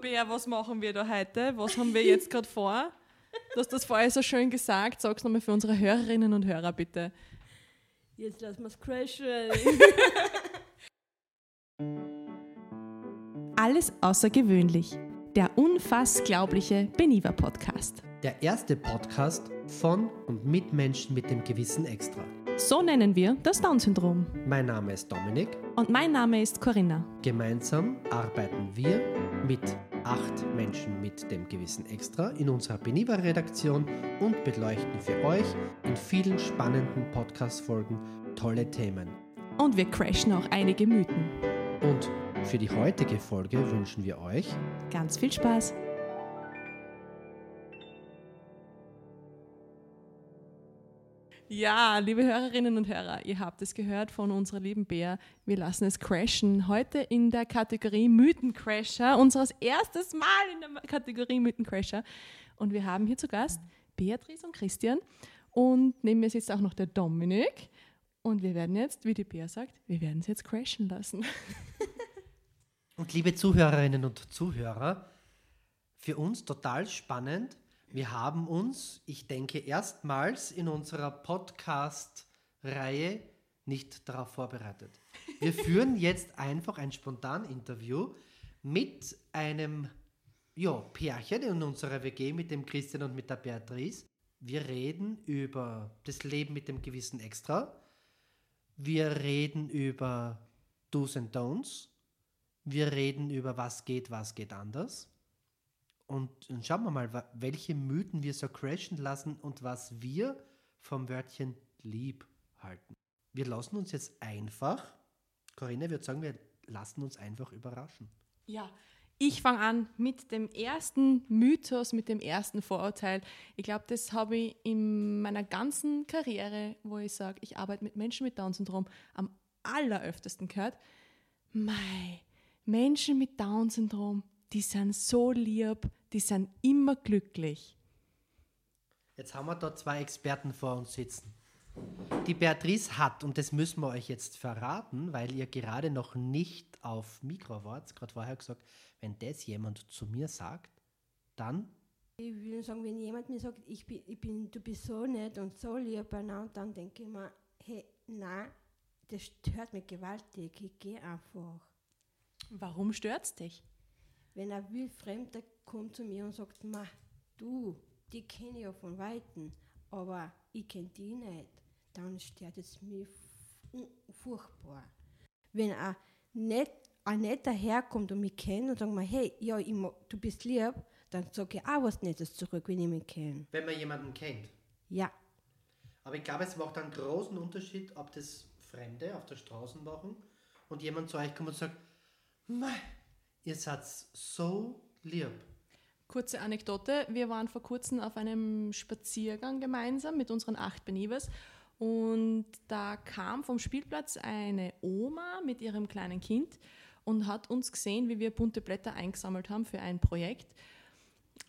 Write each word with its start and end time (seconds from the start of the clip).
Bea, 0.00 0.28
was 0.28 0.46
machen 0.46 0.80
wir 0.80 0.92
da 0.92 1.06
heute? 1.06 1.52
Was 1.56 1.76
haben 1.76 1.92
wir 1.92 2.02
jetzt 2.02 2.30
gerade 2.30 2.48
vor? 2.48 2.90
Du 3.54 3.60
hast 3.60 3.72
das 3.72 3.84
vorher 3.84 4.10
so 4.10 4.22
schön 4.22 4.50
gesagt. 4.50 5.00
Sag's 5.00 5.22
nochmal 5.24 5.40
für 5.40 5.52
unsere 5.52 5.78
Hörerinnen 5.78 6.32
und 6.32 6.46
Hörer, 6.46 6.72
bitte. 6.72 7.12
Jetzt 8.16 8.40
lassen 8.40 8.62
wir 8.62 8.68
es 8.68 8.78
crashen. 8.78 9.50
Alles 13.56 13.92
außergewöhnlich. 14.00 14.98
Der 15.36 15.50
unfassglaubliche 15.56 16.88
Beniva 16.96 17.32
Podcast. 17.32 18.02
Der 18.22 18.42
erste 18.42 18.76
Podcast 18.76 19.50
von 19.66 20.10
und 20.26 20.44
mit 20.44 20.72
Menschen 20.72 21.14
mit 21.14 21.30
dem 21.30 21.44
gewissen 21.44 21.86
Extra. 21.86 22.24
So 22.56 22.82
nennen 22.82 23.14
wir 23.16 23.36
das 23.42 23.60
Down-Syndrom. 23.60 24.26
Mein 24.46 24.66
Name 24.66 24.92
ist 24.92 25.10
Dominik. 25.10 25.48
Und 25.76 25.88
mein 25.88 26.12
Name 26.12 26.42
ist 26.42 26.60
Corinna. 26.60 27.04
Gemeinsam 27.22 27.96
arbeiten 28.10 28.70
wir 28.74 29.00
mit 29.46 29.60
acht 30.04 30.46
Menschen 30.54 31.00
mit 31.00 31.30
dem 31.30 31.48
gewissen 31.48 31.86
Extra 31.86 32.30
in 32.30 32.48
unserer 32.48 32.78
Beniva-Redaktion 32.78 33.86
und 34.20 34.44
beleuchten 34.44 35.00
für 35.00 35.24
euch 35.24 35.46
in 35.84 35.96
vielen 35.96 36.38
spannenden 36.38 37.10
Podcast-Folgen 37.10 37.98
tolle 38.36 38.70
Themen. 38.70 39.08
Und 39.58 39.76
wir 39.76 39.84
crashen 39.90 40.32
auch 40.32 40.50
einige 40.50 40.86
Mythen. 40.86 41.24
Und 41.82 42.10
für 42.44 42.58
die 42.58 42.70
heutige 42.70 43.18
Folge 43.18 43.58
wünschen 43.70 44.04
wir 44.04 44.18
euch 44.20 44.48
ganz 44.90 45.18
viel 45.18 45.32
Spaß. 45.32 45.74
Ja, 51.52 51.98
liebe 51.98 52.22
Hörerinnen 52.22 52.76
und 52.76 52.86
Hörer, 52.86 53.26
ihr 53.26 53.40
habt 53.40 53.60
es 53.60 53.74
gehört 53.74 54.12
von 54.12 54.30
unserer 54.30 54.60
lieben 54.60 54.86
Bär. 54.86 55.18
Wir 55.46 55.56
lassen 55.56 55.84
es 55.84 55.98
crashen. 55.98 56.68
Heute 56.68 57.00
in 57.00 57.30
der 57.30 57.44
Kategorie 57.44 58.08
Mythencrasher, 58.08 59.18
unseres 59.18 59.50
erstes 59.58 60.12
Mal 60.12 60.28
in 60.52 60.60
der 60.60 60.82
Kategorie 60.82 61.40
Mythencrasher. 61.40 62.04
Und 62.54 62.72
wir 62.72 62.84
haben 62.84 63.04
hier 63.04 63.16
zu 63.16 63.26
Gast 63.26 63.60
Beatrice 63.96 64.46
und 64.46 64.52
Christian. 64.52 65.00
Und 65.50 65.94
neben 66.04 66.20
mir 66.20 66.30
sitzt 66.30 66.52
auch 66.52 66.60
noch 66.60 66.72
der 66.72 66.86
Dominik. 66.86 67.68
Und 68.22 68.42
wir 68.42 68.54
werden 68.54 68.76
jetzt, 68.76 69.04
wie 69.04 69.14
die 69.14 69.24
Bär 69.24 69.48
sagt, 69.48 69.74
wir 69.88 70.00
werden 70.00 70.20
es 70.20 70.28
jetzt 70.28 70.44
crashen 70.44 70.88
lassen. 70.88 71.26
und 72.96 73.12
liebe 73.12 73.34
Zuhörerinnen 73.34 74.04
und 74.04 74.20
Zuhörer, 74.32 75.10
für 75.98 76.16
uns 76.16 76.44
total 76.44 76.86
spannend 76.86 77.56
wir 77.92 78.12
haben 78.12 78.46
uns, 78.46 79.02
ich 79.06 79.26
denke, 79.26 79.58
erstmals 79.58 80.52
in 80.52 80.68
unserer 80.68 81.10
Podcast-Reihe 81.10 83.20
nicht 83.66 84.08
darauf 84.08 84.32
vorbereitet. 84.32 85.00
Wir 85.40 85.52
führen 85.54 85.96
jetzt 85.96 86.38
einfach 86.38 86.78
ein 86.78 86.92
Spontan-Interview 86.92 88.14
mit 88.62 89.16
einem 89.32 89.88
ja, 90.54 90.72
Pärchen 90.72 91.42
in 91.42 91.62
unserer 91.62 92.02
WG 92.02 92.32
mit 92.32 92.50
dem 92.50 92.66
Christian 92.66 93.02
und 93.02 93.14
mit 93.14 93.30
der 93.30 93.36
Beatrice. 93.36 94.06
Wir 94.40 94.68
reden 94.68 95.18
über 95.26 95.90
das 96.04 96.22
Leben 96.22 96.54
mit 96.54 96.68
dem 96.68 96.82
gewissen 96.82 97.20
Extra. 97.20 97.74
Wir 98.76 99.20
reden 99.20 99.68
über 99.68 100.38
Do's 100.90 101.16
and 101.16 101.34
Don'ts. 101.34 101.88
Wir 102.64 102.92
reden 102.92 103.30
über 103.30 103.56
was 103.56 103.84
geht, 103.84 104.10
was 104.10 104.34
geht 104.34 104.52
anders. 104.52 105.09
Und, 106.10 106.50
und 106.50 106.66
schauen 106.66 106.82
wir 106.82 106.90
mal, 106.90 107.24
welche 107.34 107.72
Mythen 107.72 108.24
wir 108.24 108.34
so 108.34 108.48
crashen 108.48 108.96
lassen 108.96 109.36
und 109.36 109.62
was 109.62 110.02
wir 110.02 110.36
vom 110.80 111.08
Wörtchen 111.08 111.54
lieb 111.82 112.26
halten. 112.58 112.96
Wir 113.32 113.46
lassen 113.46 113.76
uns 113.76 113.92
jetzt 113.92 114.20
einfach, 114.20 114.92
Corinna 115.54 115.88
würde 115.88 116.02
sagen, 116.02 116.20
wir 116.20 116.34
lassen 116.66 117.04
uns 117.04 117.16
einfach 117.16 117.52
überraschen. 117.52 118.08
Ja, 118.46 118.68
ich 119.18 119.40
fange 119.40 119.60
an 119.60 119.88
mit 119.98 120.32
dem 120.32 120.48
ersten 120.50 121.22
Mythos, 121.28 121.92
mit 121.92 122.08
dem 122.08 122.18
ersten 122.18 122.60
Vorurteil. 122.60 123.20
Ich 123.54 123.62
glaube, 123.62 123.84
das 123.86 124.12
habe 124.12 124.34
ich 124.34 124.56
in 124.64 125.22
meiner 125.22 125.44
ganzen 125.44 126.08
Karriere, 126.08 126.74
wo 126.82 126.98
ich 126.98 127.12
sage, 127.12 127.38
ich 127.40 127.56
arbeite 127.56 127.84
mit 127.84 127.94
Menschen 127.94 128.24
mit 128.24 128.36
Down-Syndrom, 128.36 128.88
am 129.14 129.30
alleröftesten 129.62 130.48
gehört. 130.48 130.76
Mei, 131.52 132.20
Menschen 132.64 133.16
mit 133.16 133.38
Down-Syndrom, 133.38 134.24
die 134.52 134.62
sind 134.62 134.94
so 134.94 135.32
lieb, 135.32 135.88
die 136.12 136.20
sind 136.20 136.48
immer 136.62 136.96
glücklich. 136.96 137.76
Jetzt 139.16 139.34
haben 139.34 139.46
wir 139.46 139.54
da 139.54 139.74
zwei 139.74 140.00
Experten 140.00 140.52
vor 140.52 140.76
uns 140.76 140.94
sitzen. 140.94 141.32
Die 142.26 142.34
Beatrice 142.34 142.98
hat, 142.98 143.22
und 143.22 143.38
das 143.38 143.52
müssen 143.52 143.80
wir 143.80 143.88
euch 143.88 144.08
jetzt 144.08 144.36
verraten, 144.36 145.12
weil 145.12 145.32
ihr 145.32 145.46
gerade 145.46 145.90
noch 145.90 146.14
nicht 146.14 146.82
auf 146.82 147.22
Mikro 147.22 147.64
wart, 147.64 147.94
gerade 147.94 148.12
vorher 148.12 148.36
gesagt, 148.36 148.64
wenn 149.00 149.18
das 149.18 149.46
jemand 149.46 149.78
zu 149.90 150.06
mir 150.06 150.26
sagt, 150.26 150.82
dann. 151.36 151.68
Ich 152.16 152.34
würde 152.34 152.64
sagen, 152.64 152.84
wenn 152.84 152.98
jemand 152.98 153.28
mir 153.28 153.40
sagt, 153.40 153.58
ich 153.66 153.86
bin, 153.86 154.02
ich 154.06 154.20
bin, 154.20 154.50
du 154.50 154.60
bist 154.60 154.84
so 154.84 155.06
nett 155.06 155.38
und 155.38 155.58
so 155.58 155.76
lieb, 155.76 156.10
dann 156.10 156.74
denke 156.74 157.02
ich 157.02 157.08
mir, 157.08 157.32
hey, 157.64 157.84
nein, 158.06 158.50
das 159.08 159.22
stört 159.22 159.72
mich 159.72 159.86
gewaltig, 159.86 160.60
ich 160.60 160.78
gehe 160.78 161.02
einfach. 161.02 161.68
Warum 162.50 162.92
stört 162.92 163.24
es 163.24 163.34
dich? 163.34 163.62
Wenn 164.34 164.52
ein 164.52 164.72
Wildfremder 164.72 165.42
kommt 165.64 165.96
zu 165.96 166.04
mir 166.04 166.24
und 166.24 166.34
sagt, 166.34 166.64
Ma, 166.64 166.86
du, 167.36 167.76
die 168.12 168.26
kenne 168.26 168.58
ich 168.58 168.64
ja 168.64 168.72
von 168.72 168.96
Weitem, 168.98 169.52
aber 169.90 170.32
ich 170.52 170.68
kenne 170.68 170.90
die 170.96 171.14
nicht, 171.14 171.50
dann 171.92 172.18
stört 172.18 172.58
es 172.58 172.80
mich 172.82 173.08
furchtbar. 174.10 174.84
Wenn 175.52 175.72
ein, 175.72 175.96
net, 176.32 176.70
ein 177.04 177.20
netter 177.20 177.52
herkommt 177.52 178.12
und 178.12 178.20
mich 178.20 178.36
kennt 178.36 178.70
und 178.70 178.78
sagt 178.78 178.92
mir, 178.92 179.02
hey, 179.02 179.32
ja, 179.40 179.58
ich, 179.58 179.74
du 180.08 180.18
bist 180.18 180.44
lieb, 180.44 180.74
dann 181.10 181.26
sage 181.32 181.58
ich 181.58 181.64
auch 181.66 181.82
was 181.82 182.02
Nettes 182.02 182.34
zurück, 182.34 182.68
wenn 182.68 182.80
ich 182.80 182.88
mich 182.88 183.06
kenne. 183.06 183.46
Wenn 183.50 183.64
man 183.64 183.78
jemanden 183.78 184.14
kennt? 184.14 184.48
Ja. 184.88 185.10
Aber 186.04 186.14
ich 186.14 186.24
glaube, 186.24 186.44
es 186.44 186.56
macht 186.56 186.78
einen 186.78 186.90
großen 186.90 187.36
Unterschied, 187.36 187.94
ob 187.96 188.12
das 188.12 188.46
Fremde 188.70 189.14
auf 189.16 189.26
der 189.26 189.36
Straße 189.36 189.78
machen 189.78 190.16
und 190.68 190.82
jemand 190.82 191.10
zu 191.10 191.18
euch 191.18 191.34
kommt 191.34 191.50
und 191.50 191.56
sagt, 191.56 191.76
Mei, 192.46 192.74
Ihr 193.44 193.54
seid 193.54 193.84
so 194.12 194.80
lieb. 195.02 195.30
Kurze 196.08 196.40
Anekdote. 196.40 197.06
Wir 197.08 197.28
waren 197.28 197.48
vor 197.48 197.62
kurzem 197.62 198.00
auf 198.00 198.16
einem 198.16 198.72
Spaziergang 198.72 199.60
gemeinsam 199.60 200.16
mit 200.16 200.30
unseren 200.30 200.56
acht 200.56 200.84
Benivers 200.84 201.30
und 201.78 202.44
da 202.68 202.96
kam 202.96 203.42
vom 203.42 203.58
Spielplatz 203.58 204.18
eine 204.18 204.74
Oma 204.82 205.40
mit 205.46 205.62
ihrem 205.62 205.88
kleinen 205.88 206.20
Kind 206.20 206.58
und 207.04 207.26
hat 207.26 207.48
uns 207.48 207.72
gesehen, 207.72 208.08
wie 208.08 208.18
wir 208.18 208.30
bunte 208.30 208.60
Blätter 208.60 208.92
eingesammelt 208.92 209.48
haben 209.48 209.64
für 209.64 209.80
ein 209.80 209.98
Projekt. 209.98 210.46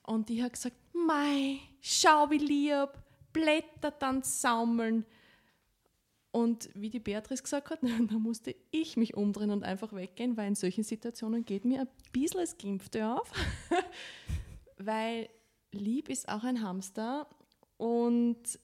Und 0.04 0.30
die 0.30 0.42
hat 0.42 0.54
gesagt, 0.54 0.78
Mei, 0.94 1.60
schau 1.82 2.30
wie 2.30 2.38
lieb, 2.38 2.90
Blätter 3.34 3.92
dann 3.92 4.24
sammeln. 4.24 5.06
Und 6.32 6.70
wie 6.74 6.90
die 6.90 7.00
Beatrice 7.00 7.44
gesagt 7.44 7.70
hat, 7.70 7.80
da 8.10 8.18
musste 8.18 8.56
ich 8.72 8.98
mich 8.98 9.16
umdrehen 9.16 9.52
und 9.52 9.64
einfach 9.64 9.94
weggehen, 9.94 10.38
weil 10.38 10.48
in 10.48 10.56
solchen 10.56 10.84
Situationen 10.84 11.46
geht 11.46 11.66
mir 11.66 11.82
ein 11.82 11.88
bisschen 12.12 12.40
das 12.40 12.58
Glimpfte 12.58 13.08
auf. 13.08 13.32
weil 14.78 15.30
lieb 15.72 16.10
ist 16.10 16.30
auch 16.30 16.44
ein 16.44 16.62
Hamster 16.62 17.28
und 17.78 18.60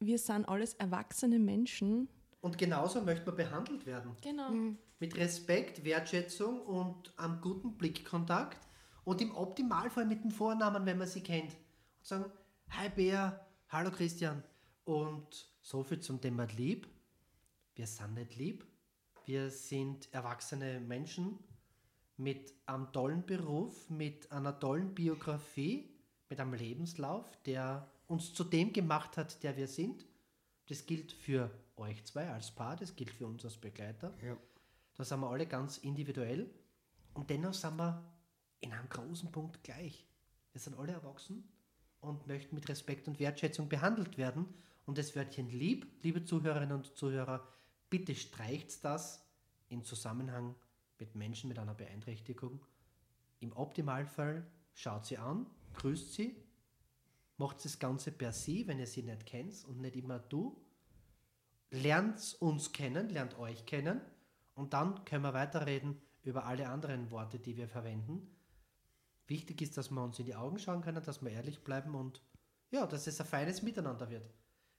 wir 0.00 0.18
sind 0.18 0.48
alles 0.48 0.74
erwachsene 0.74 1.38
Menschen. 1.38 2.08
Und 2.40 2.58
genauso 2.58 3.02
möchte 3.02 3.26
man 3.26 3.36
behandelt 3.36 3.86
werden. 3.86 4.16
Genau. 4.22 4.50
Mhm. 4.50 4.78
Mit 5.00 5.16
Respekt, 5.16 5.84
Wertschätzung 5.84 6.60
und 6.62 7.16
einem 7.18 7.40
guten 7.40 7.76
Blickkontakt 7.76 8.66
und 9.04 9.20
im 9.20 9.34
Optimalfall 9.34 10.06
mit 10.06 10.24
dem 10.24 10.30
Vornamen, 10.30 10.84
wenn 10.86 10.98
man 10.98 11.06
sie 11.06 11.22
kennt. 11.22 11.52
Und 11.52 12.06
sagen, 12.06 12.24
hi 12.70 12.88
Bea, 12.88 13.40
hallo 13.68 13.90
Christian. 13.90 14.42
Und 14.84 15.48
so 15.68 15.82
viel 15.82 16.00
zum 16.00 16.18
Thema 16.18 16.44
lieb. 16.44 16.88
Wir 17.74 17.86
sind 17.86 18.14
nicht 18.14 18.36
lieb. 18.36 18.66
Wir 19.26 19.50
sind 19.50 20.08
erwachsene 20.14 20.80
Menschen 20.80 21.38
mit 22.16 22.54
einem 22.64 22.90
tollen 22.90 23.26
Beruf, 23.26 23.90
mit 23.90 24.32
einer 24.32 24.58
tollen 24.58 24.94
Biografie, 24.94 25.90
mit 26.30 26.40
einem 26.40 26.54
Lebenslauf, 26.54 27.26
der 27.42 27.86
uns 28.06 28.32
zu 28.32 28.44
dem 28.44 28.72
gemacht 28.72 29.18
hat, 29.18 29.42
der 29.42 29.58
wir 29.58 29.68
sind. 29.68 30.06
Das 30.68 30.86
gilt 30.86 31.12
für 31.12 31.50
euch 31.76 32.02
zwei 32.06 32.30
als 32.30 32.50
Paar, 32.50 32.76
das 32.76 32.96
gilt 32.96 33.10
für 33.10 33.26
uns 33.26 33.44
als 33.44 33.58
Begleiter. 33.58 34.14
Ja. 34.24 34.38
Da 34.94 35.04
sind 35.04 35.20
wir 35.20 35.28
alle 35.28 35.46
ganz 35.46 35.76
individuell 35.76 36.50
und 37.12 37.28
dennoch 37.28 37.52
sind 37.52 37.76
wir 37.76 38.10
in 38.60 38.72
einem 38.72 38.88
großen 38.88 39.30
Punkt 39.30 39.62
gleich. 39.64 40.06
Wir 40.52 40.62
sind 40.62 40.78
alle 40.78 40.92
erwachsen 40.92 41.46
und 42.00 42.26
möchten 42.26 42.54
mit 42.54 42.66
Respekt 42.70 43.06
und 43.06 43.20
Wertschätzung 43.20 43.68
behandelt 43.68 44.16
werden 44.16 44.46
und 44.88 44.96
das 44.96 45.14
Wörtchen 45.14 45.50
lieb, 45.50 45.86
liebe 46.02 46.24
Zuhörerinnen 46.24 46.74
und 46.74 46.96
Zuhörer, 46.96 47.46
bitte 47.90 48.14
streicht 48.14 48.82
das 48.86 49.22
in 49.68 49.84
Zusammenhang 49.84 50.54
mit 50.98 51.14
Menschen 51.14 51.48
mit 51.48 51.58
einer 51.58 51.74
Beeinträchtigung. 51.74 52.64
Im 53.38 53.52
Optimalfall 53.52 54.46
schaut 54.72 55.04
sie 55.04 55.18
an, 55.18 55.44
grüßt 55.74 56.14
sie, 56.14 56.42
macht 57.36 57.62
das 57.66 57.78
Ganze 57.78 58.12
per 58.12 58.32
sie, 58.32 58.66
wenn 58.66 58.78
ihr 58.78 58.86
sie 58.86 59.02
nicht 59.02 59.26
kennt 59.26 59.62
und 59.66 59.78
nicht 59.82 59.94
immer 59.94 60.20
du. 60.20 60.58
Lernt 61.70 62.38
uns 62.40 62.72
kennen, 62.72 63.10
lernt 63.10 63.38
euch 63.38 63.66
kennen 63.66 64.00
und 64.54 64.72
dann 64.72 65.04
können 65.04 65.22
wir 65.22 65.34
weiterreden 65.34 66.00
über 66.22 66.46
alle 66.46 66.66
anderen 66.66 67.10
Worte, 67.10 67.38
die 67.38 67.58
wir 67.58 67.68
verwenden. 67.68 68.26
Wichtig 69.26 69.60
ist, 69.60 69.76
dass 69.76 69.90
wir 69.90 70.02
uns 70.02 70.18
in 70.18 70.24
die 70.24 70.34
Augen 70.34 70.58
schauen 70.58 70.80
können, 70.80 71.04
dass 71.04 71.20
wir 71.20 71.30
ehrlich 71.30 71.62
bleiben 71.62 71.94
und 71.94 72.22
ja, 72.70 72.86
dass 72.86 73.06
es 73.06 73.20
ein 73.20 73.26
feines 73.26 73.60
Miteinander 73.60 74.08
wird. 74.08 74.32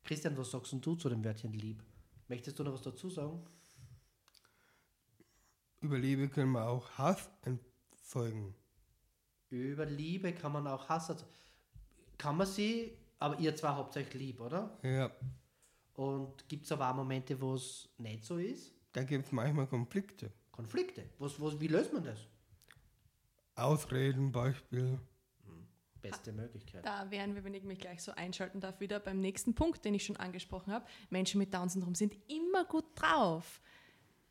Christian, 0.04 0.38
was 0.38 0.51
sagst 0.51 0.74
du 0.74 0.96
zu 0.96 1.10
dem 1.10 1.24
Wörtchen 1.24 1.54
lieb? 1.54 1.84
Möchtest 2.28 2.57
du 2.60 2.63
noch 2.63 2.74
was 2.74 2.81
dazu 2.81 3.10
sagen? 3.10 3.46
Über 5.81 5.98
Liebe 5.98 6.28
können 6.30 6.51
wir 6.51 6.68
auch 6.68 6.90
Hass 6.98 7.30
entfolgen. 7.44 8.54
Über 9.50 9.86
Liebe 9.86 10.34
kann 10.34 10.51
man 10.51 10.68
auch 10.68 10.88
Hass. 10.90 11.10
erz- 11.10 11.25
Kann 12.18 12.38
man 12.38 12.48
sie, 12.48 12.98
aber 13.18 13.40
ihr 13.40 13.56
zwei 13.56 13.78
euch 13.78 14.13
lieb, 14.13 14.42
oder? 14.42 14.78
Ja, 14.84 15.12
Und 15.94 16.48
gibt 16.50 16.66
es 16.66 16.72
aber 16.72 16.90
auch 16.92 16.95
Momente, 16.95 17.40
wo 17.40 17.54
es 17.56 17.90
nicht 17.98 18.24
so 18.25 18.38
ist? 18.38 18.74
da 18.92 19.04
gibt 19.04 19.25
es 19.28 19.31
manchmal 19.31 19.68
Konflikte. 19.68 20.31
Konflikte. 20.52 21.10
Was, 21.19 21.40
was, 21.40 21.60
wie 21.60 21.68
löst 21.68 21.94
man 21.94 22.04
das? 22.04 22.19
Ausreden, 23.56 24.31
Beispiel. 24.31 25.00
Beste 26.01 26.31
Möglichkeit. 26.31 26.86
Da 26.86 27.10
wären 27.12 27.36
wir, 27.36 27.44
wenn 27.44 27.54
ich 27.54 27.63
mich 27.63 27.80
gleich 27.80 28.01
so 28.01 28.12
einschalten 28.13 28.62
darf, 28.62 28.80
wieder 28.80 29.00
beim 29.00 29.19
nächsten 29.19 29.54
Punkt, 29.54 29.84
den 29.84 29.94
ich 29.94 30.06
schon 30.06 30.18
angesprochen 30.18 30.72
habe. 30.72 30.86
Menschen 31.10 31.40
mit 31.40 31.54
Down-Syndrom 31.54 31.96
sind 31.96 32.16
immer 32.30 32.66
gut 32.66 32.86
drauf. 32.96 33.62